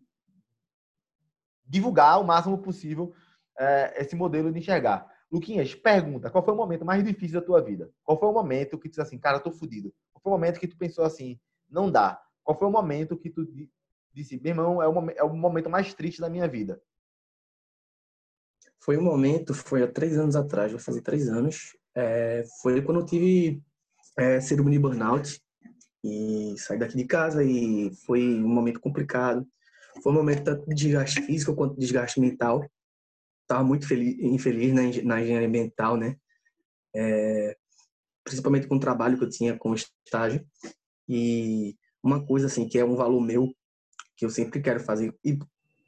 divulgar 1.67 2.19
o 2.19 2.25
máximo 2.25 2.57
possível 2.57 3.13
é, 3.59 4.01
esse 4.01 4.17
modelo 4.17 4.51
de 4.51 4.59
enxergar. 4.59 5.07
Luquinhas, 5.31 5.75
pergunta, 5.75 6.31
qual 6.31 6.43
foi 6.43 6.55
o 6.55 6.57
momento 6.57 6.85
mais 6.85 7.05
difícil 7.05 7.39
da 7.39 7.47
tua 7.47 7.63
vida? 7.63 7.93
Qual 8.03 8.19
foi 8.19 8.29
o 8.29 8.33
momento 8.33 8.79
que 8.79 8.89
tu 8.89 8.93
disse 8.93 9.03
assim, 9.03 9.19
cara, 9.19 9.37
eu 9.37 9.43
tô 9.43 9.53
fudido? 9.53 9.95
Qual 10.23 10.25
foi 10.25 10.33
o 10.33 10.39
momento 10.39 10.61
que 10.61 10.69
tu 10.69 10.77
pensou 10.77 11.05
assim, 11.05 11.39
não 11.69 11.91
dá? 11.91 12.21
Qual 12.45 12.59
foi 12.59 12.69
o 12.69 12.71
momento 12.71 13.17
que 13.17 13.31
tu 13.31 13.47
disse, 14.13 14.41
meu 14.41 14.51
irmão, 14.51 14.83
é 14.83 14.89
o, 14.89 15.11
é 15.11 15.23
o 15.23 15.35
momento 15.35 15.71
mais 15.71 15.95
triste 15.95 16.21
da 16.21 16.29
minha 16.29 16.49
vida? 16.49 16.81
Foi 18.83 18.97
um 18.97 19.03
momento, 19.03 19.53
foi 19.55 19.83
há 19.83 19.89
três 19.91 20.19
anos 20.19 20.37
atrás, 20.37 20.73
vai 20.73 20.81
fazer 20.81 21.03
três 21.03 21.29
anos. 21.29 21.77
É, 21.95 22.45
foi 22.63 22.83
quando 22.83 23.01
eu 23.01 23.07
tive 23.07 23.63
é, 24.19 24.41
síndrome 24.41 24.73
de 24.73 24.79
burnout. 24.79 25.41
e 26.03 26.55
saí 26.59 26.79
daqui 26.79 26.97
de 26.97 27.05
casa 27.05 27.45
e 27.45 27.91
foi 28.07 28.21
um 28.23 28.49
momento 28.49 28.81
complicado. 28.81 29.47
Foi 30.03 30.13
um 30.13 30.17
momento 30.17 30.45
tanto 30.45 30.67
de 30.69 30.75
desgaste 30.75 31.21
físico 31.23 31.55
quanto 31.55 31.75
de 31.75 31.81
desgaste 31.81 32.21
mental. 32.21 32.65
Estava 33.43 33.65
muito 33.65 33.87
feliz, 33.87 34.19
infeliz 34.21 34.73
na, 34.73 34.83
na 34.83 35.21
engenharia 35.21 35.49
ambiental, 35.49 35.97
né? 35.97 36.17
É, 36.95 37.57
principalmente 38.31 38.69
com 38.69 38.77
o 38.77 38.81
trabalho 38.81 39.19
que 39.19 39.25
eu 39.25 39.29
tinha 39.29 39.59
com 39.59 39.75
estágio. 39.75 40.47
E 41.09 41.75
uma 42.03 42.25
coisa 42.25 42.47
assim 42.47 42.69
que 42.69 42.79
é 42.79 42.85
um 42.85 42.95
valor 42.95 43.21
meu 43.21 43.53
que 44.17 44.25
eu 44.25 44.31
sempre 44.31 44.61
quero 44.61 44.81
fazer 44.81 45.13
e 45.25 45.39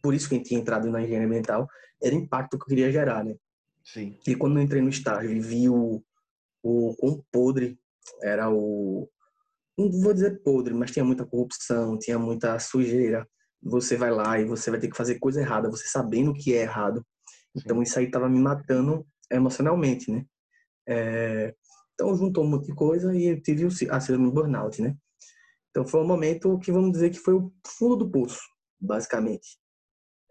por 0.03 0.13
isso 0.13 0.29
que 0.29 0.35
eu 0.35 0.43
tinha 0.43 0.59
entrado 0.59 0.91
na 0.91 1.01
engenharia 1.01 1.27
ambiental 1.27 1.69
era 2.03 2.15
o 2.15 2.19
impacto 2.19 2.59
que 2.59 2.65
eu 2.65 2.69
queria 2.69 2.91
gerar, 2.91 3.25
né? 3.25 3.37
Sim. 3.85 4.19
E 4.27 4.35
quando 4.35 4.59
eu 4.59 4.63
entrei 4.63 4.83
no 4.83 4.89
estágio 4.89 5.31
e 5.31 5.41
vi 5.41 5.69
o 5.69 6.03
o 6.65 6.95
quão 6.97 7.25
podre 7.33 7.79
era 8.23 8.49
o 8.51 9.09
não 9.79 9.91
vou 9.91 10.13
dizer 10.13 10.43
podre, 10.43 10.75
mas 10.75 10.91
tinha 10.91 11.05
muita 11.05 11.25
corrupção, 11.25 11.99
tinha 11.99 12.19
muita 12.19 12.59
sujeira. 12.59 13.27
Você 13.63 13.97
vai 13.97 14.11
lá 14.11 14.39
e 14.39 14.45
você 14.45 14.71
vai 14.71 14.79
ter 14.79 14.89
que 14.89 14.97
fazer 14.97 15.19
coisa 15.19 15.41
errada, 15.41 15.71
você 15.71 15.87
sabendo 15.87 16.35
que 16.35 16.55
é 16.55 16.63
errado. 16.63 17.05
Então 17.57 17.77
Sim. 17.77 17.83
isso 17.83 17.99
aí 17.99 18.11
tava 18.11 18.29
me 18.29 18.39
matando 18.39 19.07
emocionalmente, 19.31 20.11
né? 20.11 20.25
É... 20.87 21.55
Então 21.95 22.15
juntou 22.17 22.45
um 22.45 22.49
monte 22.49 22.67
de 22.67 22.75
coisa 22.75 23.15
e 23.15 23.27
eu 23.27 23.43
tive 23.43 23.67
a 23.91 24.01
síndrome 24.01 24.31
burnout, 24.31 24.81
né? 24.81 24.97
Então 25.71 25.87
foi 25.87 26.01
um 26.01 26.07
momento 26.07 26.59
que 26.59 26.71
vamos 26.71 26.93
dizer 26.93 27.11
que 27.11 27.19
foi 27.19 27.35
o 27.35 27.53
fundo 27.67 27.97
do 27.97 28.11
poço, 28.11 28.41
basicamente. 28.81 29.59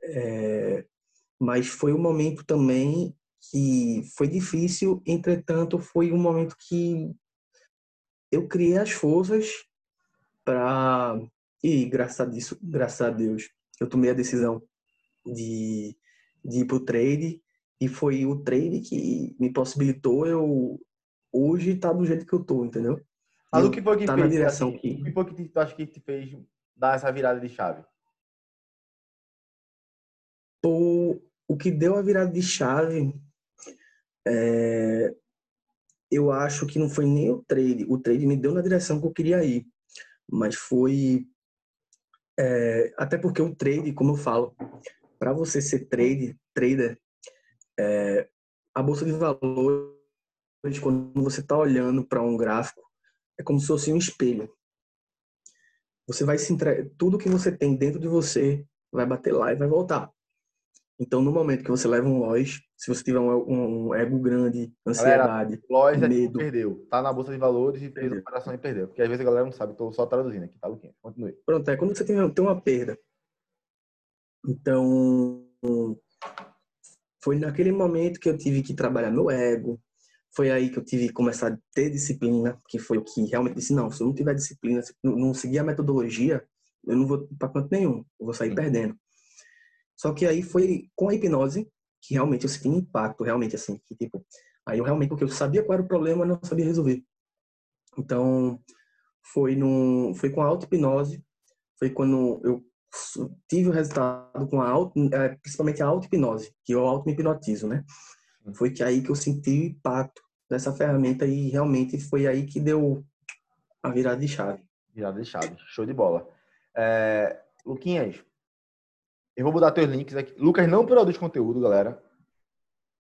É... 0.04 0.86
Mas 1.40 1.68
foi 1.68 1.94
um 1.94 1.98
momento 1.98 2.46
também 2.46 3.16
que 3.50 4.04
foi 4.16 4.28
difícil, 4.28 5.02
entretanto 5.06 5.80
foi 5.80 6.12
um 6.12 6.18
momento 6.18 6.56
que 6.68 7.12
eu 8.32 8.48
criei 8.48 8.78
as 8.78 8.92
forças 8.92 9.50
para 10.46 11.20
e 11.64 11.86
graças 11.86 12.20
a, 12.22 12.26
Deus, 12.26 12.54
graças 12.62 13.02
a 13.02 13.10
Deus 13.10 13.50
eu 13.80 13.90
tomei 13.90 14.12
a 14.12 14.16
decisão 14.16 14.62
de, 15.26 15.96
de 16.44 16.60
ir 16.60 16.66
pro 16.66 16.80
trade 16.80 17.42
e 17.80 17.88
foi 17.88 18.26
o 18.26 18.44
trade 18.44 18.82
que 18.82 19.36
me 19.40 19.52
possibilitou 19.52 20.26
eu 20.26 20.80
hoje 21.32 21.76
tá 21.76 21.92
do 21.92 22.06
jeito 22.06 22.26
que 22.26 22.34
eu 22.34 22.44
tô, 22.44 22.66
entendeu? 22.66 23.02
Mas 23.52 23.66
o 23.66 23.72
que 23.72 23.82
foi 23.82 23.98
que 23.98 24.06
tá 24.06 24.14
fez, 24.14 24.26
na 24.26 24.32
direção 24.32 24.70
assim, 24.70 24.78
que... 24.78 25.02
O 25.02 25.04
que 25.04 25.12
foi 25.12 25.26
que 25.26 25.50
tu 25.50 25.60
acha 25.60 25.76
que 25.76 25.86
te 25.86 26.00
fez 26.00 26.38
dar 26.76 26.96
essa 26.96 27.12
virada 27.12 27.40
de 27.40 27.50
chave? 27.50 27.84
O, 30.66 31.20
o 31.48 31.58
que 31.58 31.72
deu 31.72 31.96
a 31.96 32.02
virada 32.02 32.32
de 32.32 32.42
chave 32.42 33.14
é, 34.28 35.14
eu 36.12 36.32
acho 36.32 36.68
que 36.68 36.78
não 36.78 36.90
foi 36.90 37.06
nem 37.06 37.32
o 37.32 37.42
trade. 37.44 37.86
O 37.88 37.98
trade 37.98 38.28
me 38.28 38.36
deu 38.36 38.54
na 38.54 38.62
direção 38.62 39.00
que 39.00 39.08
eu 39.08 39.14
queria 39.14 39.44
ir. 39.44 39.66
Mas 40.30 40.56
foi. 40.56 41.26
É, 42.38 42.94
até 42.98 43.18
porque 43.18 43.42
o 43.42 43.56
trade, 43.56 43.94
como 43.94 44.14
eu 44.14 44.18
falo, 44.18 44.56
para 45.18 45.32
você 45.34 45.62
ser 45.62 45.88
trade, 45.88 46.38
trader, 46.54 47.00
é, 47.80 48.28
a 48.74 48.82
bolsa 48.82 49.06
de 49.06 49.12
valores, 49.12 50.01
quando 50.82 51.24
você 51.24 51.42
está 51.42 51.58
olhando 51.58 52.06
para 52.06 52.22
um 52.22 52.38
gráfico, 52.38 52.82
é 53.40 53.44
como 53.44 53.60
se 53.60 53.68
fosse 53.68 53.92
um 53.92 53.98
espelho. 53.98 54.52
Você 56.08 56.24
vai 56.24 56.38
se 56.38 56.52
entre... 56.54 56.86
tudo 56.98 57.18
que 57.18 57.30
você 57.30 57.52
tem 57.52 57.76
dentro 57.76 58.00
de 58.00 58.08
você 58.08 58.66
vai 58.92 59.06
bater 59.06 59.34
lá 59.34 59.52
e 59.52 59.56
vai 59.56 59.68
voltar. 59.68 60.12
Então, 61.00 61.20
no 61.20 61.32
momento 61.32 61.64
que 61.64 61.72
você 61.72 61.88
leva 61.88 62.08
um 62.08 62.20
loss, 62.20 62.62
se 62.78 62.94
você 62.94 63.04
tiver 63.04 63.20
um, 63.20 63.88
um 63.88 63.96
ego 63.96 64.20
grande, 64.20 64.72
ansiedade, 64.86 65.60
galera, 65.68 65.98
loss 65.98 65.98
medo... 65.98 66.40
É 66.40 66.44
perdeu. 66.44 66.86
Tá 66.92 67.02
na 67.02 67.12
bolsa 67.12 67.32
de 67.32 67.40
valores 67.40 67.82
e 67.82 67.90
fez 67.90 68.12
operação 68.12 68.54
e 68.54 68.58
perdeu. 68.58 68.88
Porque 68.88 69.02
às 69.02 69.08
vezes 69.08 69.22
a 69.22 69.26
galera 69.26 69.46
não 69.46 69.52
sabe, 69.52 69.76
tô 69.76 69.92
só 69.92 70.06
traduzindo 70.06 70.44
aqui, 70.44 70.60
tá, 70.60 70.68
Luquinha? 70.68 70.94
Continue. 71.02 71.34
Pronto, 71.44 71.68
é 71.70 71.76
quando 71.76 71.96
você 71.96 72.06
tem, 72.06 72.32
tem 72.32 72.46
uma 72.46 72.62
perda. 72.62 73.00
Então, 74.48 75.48
foi 77.24 77.40
naquele 77.40 77.72
momento 77.72 78.20
que 78.20 78.30
eu 78.30 78.38
tive 78.38 78.62
que 78.62 78.76
trabalhar 78.76 79.10
meu 79.10 79.32
ego, 79.32 79.82
foi 80.34 80.50
aí 80.50 80.70
que 80.70 80.80
eu 80.80 80.84
tive 80.84 81.08
que 81.08 81.14
começar 81.14 81.52
a 81.52 81.58
ter 81.74 81.90
disciplina, 81.90 82.60
que 82.68 82.80
foi 82.80 82.98
o 82.98 83.04
que 83.04 83.22
realmente 83.26 83.56
disse, 83.56 83.74
não, 83.74 83.92
se 83.92 84.02
eu 84.02 84.08
não 84.08 84.14
tiver 84.14 84.34
disciplina, 84.34 84.82
se 84.82 84.94
eu 85.04 85.16
não 85.16 85.34
seguir 85.34 85.60
a 85.60 85.64
metodologia, 85.64 86.46
eu 86.86 86.96
não 86.96 87.06
vou 87.06 87.28
para 87.38 87.50
canto 87.50 87.70
nenhum, 87.72 88.06
eu 88.20 88.26
vou 88.26 88.34
sair 88.34 88.50
Sim. 88.50 88.56
perdendo. 88.56 88.96
Só 89.96 90.14
que 90.14 90.26
aí 90.26 90.42
foi 90.42 90.90
com 90.96 91.10
a 91.10 91.14
hipnose 91.14 91.70
que 92.02 92.16
realmente 92.16 92.44
eu 92.44 92.50
senti 92.50 92.68
um 92.68 92.78
impacto, 92.78 93.24
realmente, 93.24 93.56
assim, 93.56 93.80
que 93.86 93.96
tipo, 93.96 94.26
aí 94.66 94.80
eu 94.80 94.84
realmente, 94.84 95.10
porque 95.10 95.24
eu 95.24 95.28
sabia 95.28 95.64
qual 95.64 95.76
era 95.76 95.84
o 95.84 95.88
problema, 95.88 96.26
não 96.26 96.40
sabia 96.44 96.66
resolver. 96.66 97.04
Então, 97.98 98.60
foi, 99.34 99.56
no, 99.56 100.14
foi 100.16 100.32
com 100.32 100.42
a 100.42 100.46
auto-hipnose, 100.46 101.24
foi 101.78 101.90
quando 101.92 102.42
eu 102.44 102.66
tive 103.48 103.70
o 103.70 103.72
resultado 103.72 104.48
com 104.48 104.62
a 104.62 104.70
auto, 104.70 105.00
é, 105.14 105.36
principalmente 105.36 105.84
a 105.84 105.88
auto-hipnose, 105.88 106.54
que 106.66 106.74
eu 106.74 106.86
auto-hipnotizo, 106.86 107.68
né? 107.68 107.84
Foi 108.54 108.72
que 108.72 108.84
aí 108.84 109.02
que 109.02 109.10
eu 109.10 109.16
senti 109.16 109.50
o 109.50 109.66
impacto 109.66 110.22
dessa 110.50 110.74
ferramenta 110.74 111.26
e 111.26 111.50
realmente 111.50 112.00
foi 112.00 112.28
aí 112.28 112.46
que 112.46 112.60
deu 112.60 113.04
a 113.82 113.90
virada 113.90 114.20
de 114.20 114.28
chave. 114.28 114.64
Virada 114.94 115.22
de 115.22 115.28
chave, 115.28 115.56
show 115.68 115.86
de 115.86 115.94
bola. 115.94 116.28
É, 116.76 117.40
Luquinhas, 117.66 118.24
eu 119.36 119.44
vou 119.44 119.54
mudar 119.54 119.72
teus 119.72 119.90
links 119.90 120.16
aqui. 120.16 120.34
Lucas 120.38 120.68
não 120.68 120.86
produz 120.86 121.18
conteúdo, 121.18 121.62
galera. 121.62 122.02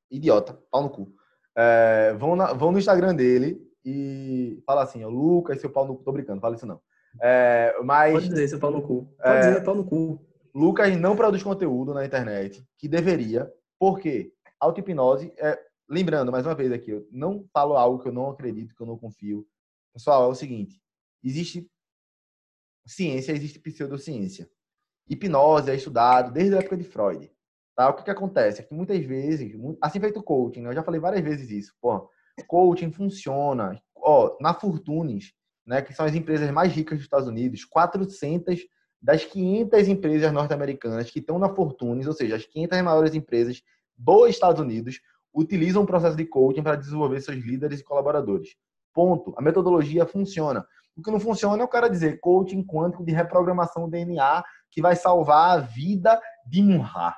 Idiota, 0.10 0.58
pau 0.71 0.84
no 0.84 0.89
cu. 0.89 1.13
É, 1.56 2.13
vão, 2.17 2.36
na, 2.36 2.54
vão 2.54 2.71
no 2.71 2.80
Instagram 2.80 3.15
dele 3.15 3.62
e 3.84 4.62
fala 4.65 4.84
assim, 4.84 5.04
ó, 5.04 5.10
Lucas, 5.10 5.60
seu 5.60 5.69
pau 5.69 5.86
no 5.86 5.95
cu. 5.95 6.04
Tô 6.04 6.12
brincando, 6.12 6.41
fala 6.41 6.56
isso 6.56 6.65
não. 6.65 6.80
É, 7.21 7.75
mas, 7.84 8.13
Pode 8.13 8.30
dizer, 8.30 8.47
seu 8.47 8.60
pau 8.60 8.71
no 8.71 8.82
cu. 8.82 9.13
Pode 9.21 9.38
é, 9.38 9.49
dizer, 9.49 9.63
pau 9.63 9.75
no 9.75 9.84
cu. 9.84 10.25
Lucas 10.54 10.95
não 10.97 11.15
produz 11.15 11.43
conteúdo 11.43 11.93
na 11.93 12.06
internet, 12.06 12.65
que 12.77 12.88
deveria, 12.88 13.51
porque 13.80 14.34
auto-hipnose, 14.62 15.34
é, 15.38 15.60
lembrando, 15.89 16.32
mais 16.32 16.45
uma 16.45 16.56
vez 16.56 16.71
aqui, 16.71 16.91
eu 16.91 17.08
não 17.12 17.45
falo 17.52 17.76
algo 17.76 18.02
que 18.02 18.08
eu 18.08 18.13
não 18.13 18.30
acredito, 18.30 18.76
que 18.76 18.82
eu 18.82 18.88
não 18.88 18.97
confio. 18.97 19.45
Pessoal, 19.91 20.24
é 20.24 20.28
o 20.28 20.36
seguinte, 20.36 20.80
existe 21.24 21.69
ciência, 22.86 23.34
existe 23.34 23.60
pseudociência. 23.60 24.50
Hipnose 25.10 25.69
é 25.69 25.76
estudado 25.76 26.32
desde 26.32 26.56
a 26.56 26.60
época 26.60 26.78
de 26.78 26.84
Freud. 26.84 27.32
Tá? 27.76 27.89
O 27.89 27.95
que, 27.95 28.04
que 28.04 28.12
acontece? 28.12 28.62
É 28.62 28.63
que 28.63 28.74
muitas 28.74 29.04
vezes, 29.04 29.52
assim 29.82 30.00
feito 30.00 30.24
coaching, 30.24 30.62
né? 30.62 30.69
eu 30.69 30.76
já 30.76 30.84
falei 30.84 31.00
várias 31.00 31.24
vezes 31.24 31.50
isso. 31.50 31.74
Pô, 31.82 32.10
coaching 32.47 32.91
funciona. 32.91 33.82
Ó, 33.95 34.38
na 34.39 34.54
Fortunes, 34.54 35.34
né, 35.65 35.82
que 35.82 35.93
são 35.93 36.06
as 36.06 36.15
empresas 36.15 36.50
mais 36.52 36.71
ricas 36.71 36.97
dos 36.97 37.06
Estados 37.06 37.28
Unidos, 37.28 37.65
400 37.65 38.60
das 39.02 39.26
500 39.26 39.88
empresas 39.88 40.32
norte-americanas 40.32 41.10
que 41.10 41.19
estão 41.19 41.39
na 41.39 41.54
Fortunes, 41.54 42.06
ou 42.06 42.13
seja, 42.13 42.36
as 42.36 42.45
500 42.45 42.82
maiores 42.82 43.15
empresas 43.15 43.62
dos 43.97 44.30
Estados 44.30 44.62
Unidos, 44.62 44.99
utilizam 45.34 45.84
o 45.84 45.86
processo 45.86 46.15
de 46.15 46.25
coaching 46.25 46.63
para 46.63 46.75
desenvolver 46.75 47.21
seus 47.21 47.38
líderes 47.38 47.80
e 47.80 47.84
colaboradores. 47.84 48.49
Ponto. 48.93 49.34
A 49.38 49.41
metodologia 49.41 50.06
funciona. 50.06 50.65
O 50.95 51.01
que 51.01 51.12
não 51.12 51.19
funciona 51.19 51.62
é 51.62 51.65
o 51.65 51.69
cara 51.69 51.89
dizer 51.89 52.19
coaching 52.19 52.63
quântico 52.65 53.06
de 53.06 53.13
reprogramação 53.13 53.86
do 53.86 53.91
DNA 53.91 54.43
que 54.69 54.82
vai 54.82 54.95
salvar 54.95 55.58
a 55.58 55.62
vida 55.62 56.19
de 56.45 56.62
um 56.62 56.80
rá. 56.80 57.15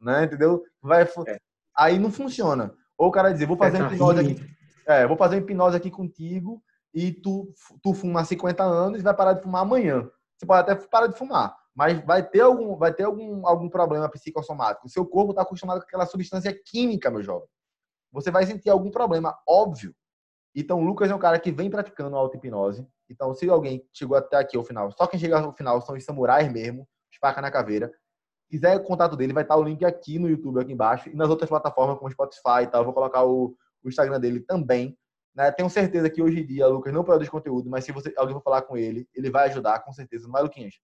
Né? 0.00 0.24
Entendeu? 0.24 0.62
Vai, 0.82 1.02
é. 1.02 1.38
Aí 1.76 1.98
não 1.98 2.10
funciona. 2.10 2.74
Ou 2.98 3.08
o 3.08 3.12
cara 3.12 3.32
dizer, 3.32 3.46
vou 3.46 3.56
fazer 3.56 3.82
é, 3.82 3.86
hipnose 3.86 4.20
aqui. 4.20 4.56
É, 4.86 5.06
vou 5.06 5.16
fazer 5.16 5.38
hipnose 5.38 5.76
aqui 5.76 5.90
contigo 5.90 6.62
e 6.94 7.12
tu, 7.12 7.52
tu 7.82 7.92
fuma 7.92 8.20
há 8.20 8.24
50 8.24 8.62
anos 8.62 9.00
e 9.00 9.02
vai 9.02 9.14
parar 9.14 9.34
de 9.34 9.42
fumar 9.42 9.62
amanhã. 9.62 10.08
Você 10.36 10.46
pode 10.46 10.60
até 10.60 10.74
parar 10.86 11.06
de 11.06 11.16
fumar, 11.16 11.56
mas 11.76 12.02
vai 12.06 12.26
ter 12.26 12.40
algum, 12.40 12.74
vai 12.74 12.92
ter 12.92 13.04
algum, 13.04 13.46
algum 13.46 13.68
problema 13.68 14.08
psicossomático. 14.08 14.86
O 14.86 14.90
seu 14.90 15.04
corpo 15.04 15.32
está 15.32 15.42
acostumado 15.42 15.78
com 15.80 15.84
aquela 15.84 16.06
substância 16.06 16.50
química, 16.64 17.10
meu 17.10 17.22
jovem. 17.22 17.46
Você 18.10 18.30
vai 18.30 18.46
sentir 18.46 18.70
algum 18.70 18.90
problema, 18.90 19.38
óbvio. 19.46 19.94
Então, 20.54 20.80
o 20.80 20.84
Lucas 20.84 21.10
é 21.10 21.14
um 21.14 21.18
cara 21.18 21.38
que 21.38 21.52
vem 21.52 21.68
praticando 21.68 22.16
auto-hipnose. 22.16 22.88
Então, 23.10 23.34
se 23.34 23.46
alguém 23.50 23.86
chegou 23.92 24.16
até 24.16 24.38
aqui 24.38 24.56
ao 24.56 24.64
final, 24.64 24.90
só 24.90 25.06
quem 25.06 25.20
chega 25.20 25.38
ao 25.38 25.54
final 25.54 25.82
são 25.82 25.94
os 25.94 26.02
samurais 26.02 26.50
mesmo, 26.50 26.88
espaca 27.12 27.42
na 27.42 27.50
caveira. 27.50 27.92
Quiser 28.48 28.74
o 28.76 28.82
contato 28.82 29.14
dele, 29.14 29.34
vai 29.34 29.42
estar 29.42 29.56
o 29.56 29.62
link 29.62 29.84
aqui 29.84 30.18
no 30.18 30.30
YouTube, 30.30 30.58
aqui 30.58 30.72
embaixo, 30.72 31.10
e 31.10 31.14
nas 31.14 31.28
outras 31.28 31.50
plataformas 31.50 31.98
como 31.98 32.10
Spotify 32.10 32.62
e 32.62 32.68
tal. 32.68 32.84
Vou 32.84 32.94
colocar 32.94 33.22
o, 33.22 33.54
o 33.84 33.88
Instagram 33.88 34.18
dele 34.18 34.40
também. 34.40 34.96
Né? 35.34 35.52
Tenho 35.52 35.68
certeza 35.68 36.08
que 36.08 36.22
hoje 36.22 36.40
em 36.40 36.46
dia, 36.46 36.66
Lucas 36.68 36.94
não 36.94 37.04
produz 37.04 37.28
conteúdo, 37.28 37.68
mas 37.68 37.84
se 37.84 37.92
você, 37.92 38.14
alguém 38.16 38.34
for 38.34 38.42
falar 38.42 38.62
com 38.62 38.78
ele, 38.78 39.06
ele 39.14 39.30
vai 39.30 39.48
ajudar, 39.48 39.80
com 39.80 39.92
certeza. 39.92 40.26
Não 40.26 40.38
é, 40.38 40.42
Luquinhas? 40.42 40.76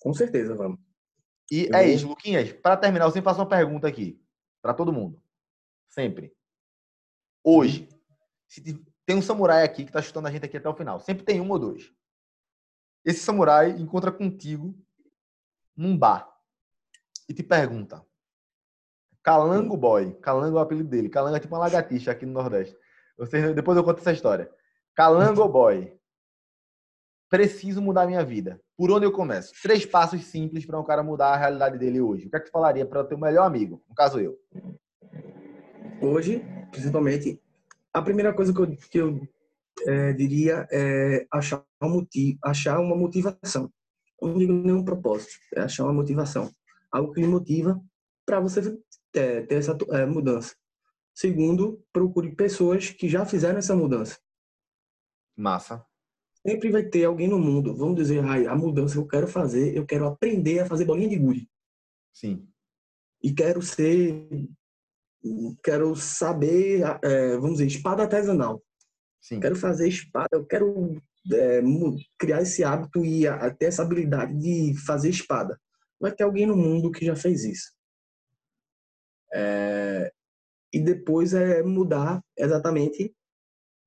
Com 0.00 0.12
certeza, 0.14 0.54
vamos. 0.54 0.78
E 1.50 1.66
eu 1.66 1.74
é 1.74 1.84
vou... 1.84 1.94
isso, 1.94 2.08
Luquinhas. 2.08 2.52
Para 2.52 2.76
terminar, 2.76 3.06
eu 3.06 3.10
sempre 3.10 3.24
faço 3.24 3.40
uma 3.40 3.48
pergunta 3.48 3.88
aqui, 3.88 4.20
para 4.62 4.74
todo 4.74 4.92
mundo. 4.92 5.20
Sempre. 5.88 6.32
Hoje, 7.42 7.88
se 8.46 8.60
tem 9.06 9.16
um 9.16 9.22
samurai 9.22 9.64
aqui 9.64 9.84
que 9.84 9.90
está 9.90 10.02
chutando 10.02 10.28
a 10.28 10.30
gente 10.30 10.44
aqui 10.44 10.58
até 10.58 10.68
o 10.68 10.74
final. 10.74 11.00
Sempre 11.00 11.24
tem 11.24 11.40
um 11.40 11.50
ou 11.50 11.58
dois. 11.58 11.90
Esse 13.04 13.20
samurai 13.20 13.70
encontra 13.70 14.12
contigo 14.12 14.74
num 15.74 15.96
bar 15.96 16.30
e 17.26 17.32
te 17.32 17.42
pergunta: 17.42 18.04
Calango 19.22 19.76
Boy, 19.78 20.14
Calango 20.20 20.58
é 20.58 20.60
o 20.60 20.62
apelido 20.62 20.90
dele. 20.90 21.08
Calango 21.08 21.36
é 21.36 21.40
tipo 21.40 21.54
uma 21.54 21.60
lagartixa 21.60 22.10
aqui 22.10 22.26
no 22.26 22.32
Nordeste. 22.32 22.76
Você, 23.16 23.54
depois 23.54 23.78
eu 23.78 23.84
conto 23.84 24.00
essa 24.00 24.12
história. 24.12 24.52
Calango 24.94 25.48
Boy, 25.48 25.98
preciso 27.30 27.80
mudar 27.80 28.06
minha 28.06 28.24
vida. 28.24 28.60
Por 28.78 28.92
onde 28.92 29.04
eu 29.04 29.10
começo? 29.10 29.52
Três 29.60 29.84
passos 29.84 30.24
simples 30.26 30.64
para 30.64 30.78
um 30.78 30.84
cara 30.84 31.02
mudar 31.02 31.34
a 31.34 31.36
realidade 31.36 31.76
dele 31.76 32.00
hoje. 32.00 32.28
O 32.28 32.30
que 32.30 32.36
é 32.36 32.38
que 32.38 32.46
tu 32.46 32.52
falaria 32.52 32.86
para 32.86 33.00
o 33.00 33.04
teu 33.04 33.18
melhor 33.18 33.44
amigo? 33.44 33.82
No 33.88 33.94
caso, 33.94 34.20
eu. 34.20 34.38
Hoje, 36.00 36.44
principalmente, 36.70 37.42
a 37.92 38.00
primeira 38.00 38.32
coisa 38.32 38.54
que 38.54 38.60
eu, 38.60 38.76
que 38.76 38.98
eu 38.98 39.28
é, 39.84 40.12
diria 40.12 40.64
é 40.70 41.26
achar, 41.28 41.64
um 41.82 41.88
motivo, 41.88 42.38
achar 42.44 42.78
uma 42.78 42.94
motivação. 42.94 43.68
Não 44.22 44.38
digo 44.38 44.52
nenhum 44.52 44.84
propósito, 44.84 45.32
é 45.56 45.62
achar 45.62 45.82
uma 45.82 45.92
motivação. 45.92 46.48
Algo 46.92 47.12
que 47.12 47.20
lhe 47.20 47.26
motiva 47.26 47.80
para 48.24 48.38
você 48.38 48.62
ter, 49.10 49.48
ter 49.48 49.54
essa 49.56 49.76
é, 49.90 50.06
mudança. 50.06 50.54
Segundo, 51.12 51.84
procure 51.92 52.32
pessoas 52.36 52.90
que 52.90 53.08
já 53.08 53.26
fizeram 53.26 53.58
essa 53.58 53.74
mudança. 53.74 54.20
Massa. 55.36 55.84
Sempre 56.48 56.70
vai 56.70 56.82
ter 56.82 57.04
alguém 57.04 57.28
no 57.28 57.38
mundo, 57.38 57.76
vamos 57.76 57.96
dizer, 57.96 58.20
a 58.24 58.56
mudança 58.56 58.94
que 58.94 59.00
eu 59.00 59.06
quero 59.06 59.28
fazer, 59.28 59.76
eu 59.76 59.84
quero 59.84 60.06
aprender 60.06 60.60
a 60.60 60.66
fazer 60.66 60.86
bolinha 60.86 61.06
de 61.06 61.18
gude. 61.18 61.46
Sim. 62.10 62.48
E 63.22 63.34
quero 63.34 63.60
ser, 63.60 64.26
quero 65.62 65.94
saber, 65.94 66.84
é, 67.04 67.36
vamos 67.36 67.58
dizer, 67.58 67.66
espada 67.66 68.04
artesanal. 68.04 68.64
Sim. 69.20 69.40
Quero 69.40 69.56
fazer 69.56 69.88
espada, 69.88 70.30
eu 70.32 70.46
quero 70.46 70.96
é, 71.34 71.60
criar 72.18 72.40
esse 72.40 72.64
hábito 72.64 73.04
e 73.04 73.24
ter 73.58 73.66
essa 73.66 73.82
habilidade 73.82 74.34
de 74.38 74.74
fazer 74.86 75.10
espada. 75.10 75.60
Vai 76.00 76.12
ter 76.14 76.24
alguém 76.24 76.46
no 76.46 76.56
mundo 76.56 76.90
que 76.90 77.04
já 77.04 77.14
fez 77.14 77.44
isso. 77.44 77.74
É, 79.34 80.10
e 80.72 80.80
depois 80.80 81.34
é 81.34 81.62
mudar 81.62 82.24
exatamente 82.38 83.14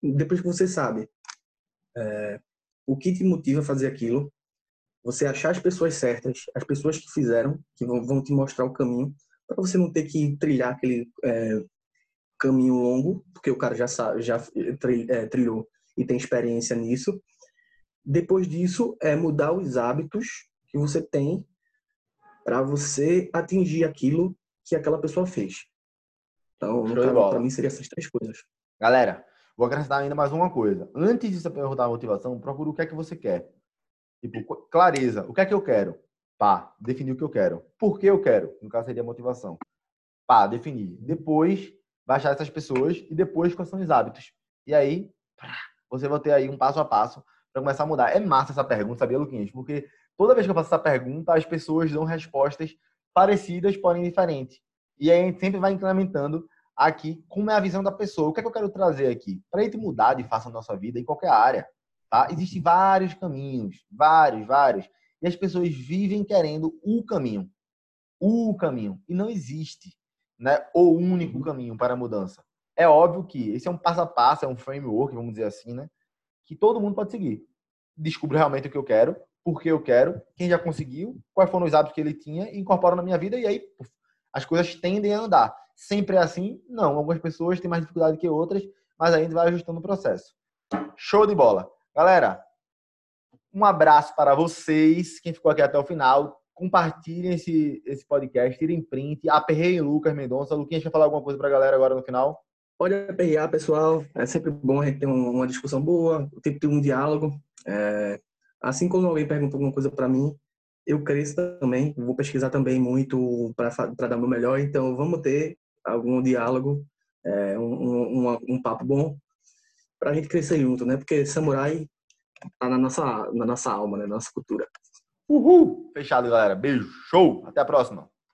depois 0.03 0.41
que 0.41 0.47
você 0.47 0.67
sabe 0.67 1.09
é, 1.97 2.39
o 2.85 2.97
que 2.97 3.13
te 3.13 3.23
motiva 3.23 3.61
a 3.61 3.63
fazer 3.63 3.87
aquilo, 3.87 4.31
você 5.03 5.25
achar 5.25 5.51
as 5.51 5.59
pessoas 5.59 5.95
certas, 5.95 6.43
as 6.55 6.63
pessoas 6.63 6.97
que 6.97 7.11
fizeram, 7.11 7.59
que 7.75 7.85
vão, 7.85 8.05
vão 8.05 8.23
te 8.23 8.31
mostrar 8.31 8.65
o 8.65 8.73
caminho, 8.73 9.13
para 9.47 9.55
você 9.55 9.77
não 9.77 9.91
ter 9.91 10.03
que 10.03 10.37
trilhar 10.37 10.73
aquele 10.73 11.09
é, 11.23 11.63
caminho 12.39 12.75
longo, 12.75 13.25
porque 13.33 13.51
o 13.51 13.57
cara 13.57 13.75
já 13.75 13.87
sabe, 13.87 14.21
já 14.21 14.41
é, 15.09 15.25
trilhou 15.27 15.67
e 15.97 16.05
tem 16.05 16.17
experiência 16.17 16.75
nisso. 16.75 17.21
Depois 18.03 18.47
disso, 18.47 18.97
é 19.01 19.15
mudar 19.15 19.51
os 19.51 19.77
hábitos 19.77 20.47
que 20.67 20.77
você 20.77 21.01
tem 21.01 21.45
para 22.43 22.61
você 22.61 23.29
atingir 23.33 23.83
aquilo 23.83 24.35
que 24.65 24.75
aquela 24.75 24.99
pessoa 24.99 25.27
fez. 25.27 25.65
Então, 26.55 26.83
para 26.83 27.39
mim, 27.39 27.49
seria 27.49 27.67
essas 27.67 27.87
três 27.87 28.07
coisas. 28.09 28.43
Galera, 28.79 29.25
vou 29.61 29.67
acrescentar 29.67 30.01
ainda 30.01 30.15
mais 30.15 30.31
uma 30.31 30.49
coisa. 30.49 30.89
Antes 30.95 31.29
de 31.29 31.39
você 31.39 31.47
perguntar 31.47 31.85
a 31.85 31.87
motivação, 31.87 32.39
procura 32.39 32.71
o 32.71 32.73
que 32.73 32.81
é 32.81 32.85
que 32.87 32.95
você 32.95 33.15
quer. 33.15 33.47
Tipo, 34.19 34.55
clareza. 34.71 35.23
O 35.29 35.35
que 35.35 35.41
é 35.41 35.45
que 35.45 35.53
eu 35.53 35.61
quero? 35.61 35.99
Pá, 36.35 36.73
definir 36.79 37.11
o 37.11 37.15
que 37.15 37.23
eu 37.23 37.29
quero. 37.29 37.63
Por 37.77 37.99
que 37.99 38.07
eu 38.07 38.19
quero? 38.19 38.57
No 38.59 38.69
caso, 38.69 38.87
seria 38.87 39.03
a 39.03 39.05
motivação. 39.05 39.59
Pá, 40.25 40.47
definir. 40.47 40.97
Depois, 40.99 41.71
baixar 42.07 42.31
essas 42.31 42.49
pessoas 42.49 43.05
e 43.07 43.13
depois 43.13 43.53
quais 43.53 43.69
são 43.69 43.79
os 43.79 43.91
hábitos. 43.91 44.33
E 44.65 44.73
aí, 44.73 45.11
você 45.91 46.07
vai 46.07 46.19
ter 46.19 46.31
aí 46.31 46.49
um 46.49 46.57
passo 46.57 46.79
a 46.79 46.85
passo 46.85 47.23
para 47.53 47.61
começar 47.61 47.83
a 47.83 47.85
mudar. 47.85 48.15
É 48.15 48.19
massa 48.19 48.53
essa 48.53 48.63
pergunta, 48.63 48.97
sabia, 48.97 49.19
Luquinhas? 49.19 49.51
Porque 49.51 49.87
toda 50.17 50.33
vez 50.33 50.47
que 50.47 50.49
eu 50.49 50.55
faço 50.55 50.69
essa 50.69 50.79
pergunta, 50.79 51.35
as 51.35 51.45
pessoas 51.45 51.91
dão 51.91 52.03
respostas 52.03 52.75
parecidas, 53.13 53.77
porém 53.77 54.01
diferentes. 54.01 54.59
E 54.99 55.11
aí 55.11 55.21
a 55.21 55.25
gente 55.25 55.39
sempre 55.39 55.59
vai 55.59 55.71
incrementando 55.71 56.49
aqui 56.85 57.23
como 57.29 57.51
é 57.51 57.55
a 57.55 57.59
visão 57.59 57.83
da 57.83 57.91
pessoa. 57.91 58.29
O 58.29 58.33
que 58.33 58.39
é 58.39 58.43
que 58.43 58.47
eu 58.47 58.53
quero 58.53 58.69
trazer 58.69 59.07
aqui? 59.07 59.41
Para 59.51 59.61
a 59.61 59.63
gente 59.63 59.77
mudar 59.77 60.15
de 60.15 60.23
faça 60.23 60.49
a 60.49 60.51
nossa 60.51 60.75
vida 60.75 60.99
em 60.99 61.05
qualquer 61.05 61.29
área. 61.29 61.67
Tá? 62.09 62.27
Existem 62.31 62.61
vários 62.61 63.13
caminhos, 63.13 63.85
vários, 63.91 64.45
vários. 64.45 64.89
E 65.21 65.27
as 65.27 65.35
pessoas 65.35 65.69
vivem 65.69 66.23
querendo 66.23 66.73
o 66.83 67.03
caminho. 67.03 67.49
O 68.19 68.55
caminho. 68.55 68.99
E 69.07 69.13
não 69.13 69.29
existe 69.29 69.95
né, 70.39 70.59
o 70.73 70.91
único 70.91 71.37
uhum. 71.37 71.43
caminho 71.43 71.77
para 71.77 71.93
a 71.93 71.97
mudança. 71.97 72.43
É 72.75 72.87
óbvio 72.87 73.25
que 73.25 73.51
esse 73.51 73.67
é 73.67 73.71
um 73.71 73.77
passo 73.77 74.01
a 74.01 74.07
passo, 74.07 74.45
é 74.45 74.47
um 74.47 74.57
framework, 74.57 75.13
vamos 75.13 75.33
dizer 75.33 75.45
assim, 75.45 75.73
né? 75.73 75.87
Que 76.45 76.55
todo 76.55 76.81
mundo 76.81 76.95
pode 76.95 77.11
seguir. 77.11 77.43
Descubro 77.95 78.37
realmente 78.37 78.67
o 78.67 78.71
que 78.71 78.77
eu 78.77 78.83
quero, 78.83 79.15
por 79.43 79.61
que 79.61 79.69
eu 79.69 79.81
quero, 79.81 80.19
quem 80.35 80.49
já 80.49 80.57
conseguiu, 80.57 81.19
quais 81.33 81.51
foram 81.51 81.65
os 81.65 81.73
hábitos 81.73 81.93
que 81.93 82.01
ele 82.01 82.13
tinha, 82.13 82.49
e 82.49 82.57
incorporo 82.57 82.95
na 82.95 83.03
minha 83.03 83.17
vida 83.17 83.37
e 83.37 83.45
aí 83.45 83.61
as 84.33 84.45
coisas 84.45 84.73
tendem 84.75 85.13
a 85.13 85.19
andar. 85.19 85.55
Sempre 85.75 86.15
é 86.15 86.19
assim? 86.19 86.61
Não. 86.67 86.97
Algumas 86.97 87.19
pessoas 87.19 87.59
têm 87.59 87.69
mais 87.69 87.81
dificuldade 87.81 88.17
que 88.17 88.29
outras, 88.29 88.63
mas 88.99 89.13
a 89.13 89.19
gente 89.19 89.33
vai 89.33 89.47
ajustando 89.47 89.79
o 89.79 89.83
processo. 89.83 90.33
Show 90.95 91.25
de 91.25 91.35
bola. 91.35 91.69
Galera, 91.95 92.41
um 93.53 93.65
abraço 93.65 94.15
para 94.15 94.33
vocês, 94.33 95.19
quem 95.19 95.33
ficou 95.33 95.51
aqui 95.51 95.61
até 95.61 95.77
o 95.77 95.83
final 95.83 96.41
compartilhem 96.61 97.33
esse, 97.33 97.81
esse 97.87 98.05
podcast, 98.05 98.59
tirem 98.59 98.83
print, 98.83 99.27
aperreiem 99.27 99.81
Lucas 99.81 100.13
Mendonça. 100.13 100.53
Luquinhas, 100.53 100.83
quer 100.83 100.91
falar 100.91 101.05
alguma 101.05 101.23
coisa 101.23 101.37
para 101.37 101.47
a 101.47 101.51
galera 101.51 101.75
agora 101.75 101.95
no 101.95 102.03
final? 102.03 102.39
Pode 102.77 102.93
aperrear, 102.93 103.49
pessoal. 103.49 104.05
É 104.13 104.27
sempre 104.27 104.51
bom 104.51 104.79
a 104.79 104.85
gente 104.85 104.99
ter 104.99 105.07
uma 105.07 105.47
discussão 105.47 105.81
boa, 105.81 106.29
ter, 106.43 106.59
ter 106.59 106.67
um 106.67 106.79
diálogo. 106.79 107.33
É... 107.65 108.19
Assim 108.61 108.87
como 108.87 109.07
alguém 109.07 109.27
pergunta 109.27 109.55
alguma 109.55 109.71
coisa 109.71 109.89
para 109.89 110.07
mim, 110.07 110.35
eu 110.85 111.03
cresço 111.03 111.35
também, 111.59 111.95
vou 111.97 112.15
pesquisar 112.15 112.51
também 112.51 112.79
muito 112.79 113.51
para 113.55 114.07
dar 114.07 114.17
meu 114.17 114.27
melhor, 114.27 114.59
então 114.59 114.95
vamos 114.95 115.21
ter 115.21 115.57
algum 115.85 116.21
diálogo, 116.21 116.85
é, 117.25 117.57
um, 117.57 118.29
um, 118.29 118.37
um, 118.49 118.61
papo 118.61 118.85
bom 118.85 119.17
para 119.99 120.11
a 120.11 120.13
gente 120.13 120.27
crescer 120.27 120.59
junto, 120.59 120.85
né? 120.85 120.97
Porque 120.97 121.25
samurai 121.25 121.87
tá 122.59 122.67
na 122.67 122.77
nossa, 122.77 123.31
na 123.33 123.45
nossa 123.45 123.71
alma, 123.71 123.97
né? 123.97 124.03
Na 124.05 124.15
nossa 124.15 124.29
cultura. 124.33 124.67
Uhul! 125.29 125.91
Fechado, 125.93 126.29
galera. 126.29 126.55
Beijo. 126.55 126.89
Show. 127.09 127.43
Até 127.45 127.61
a 127.61 127.65
próxima. 127.65 128.10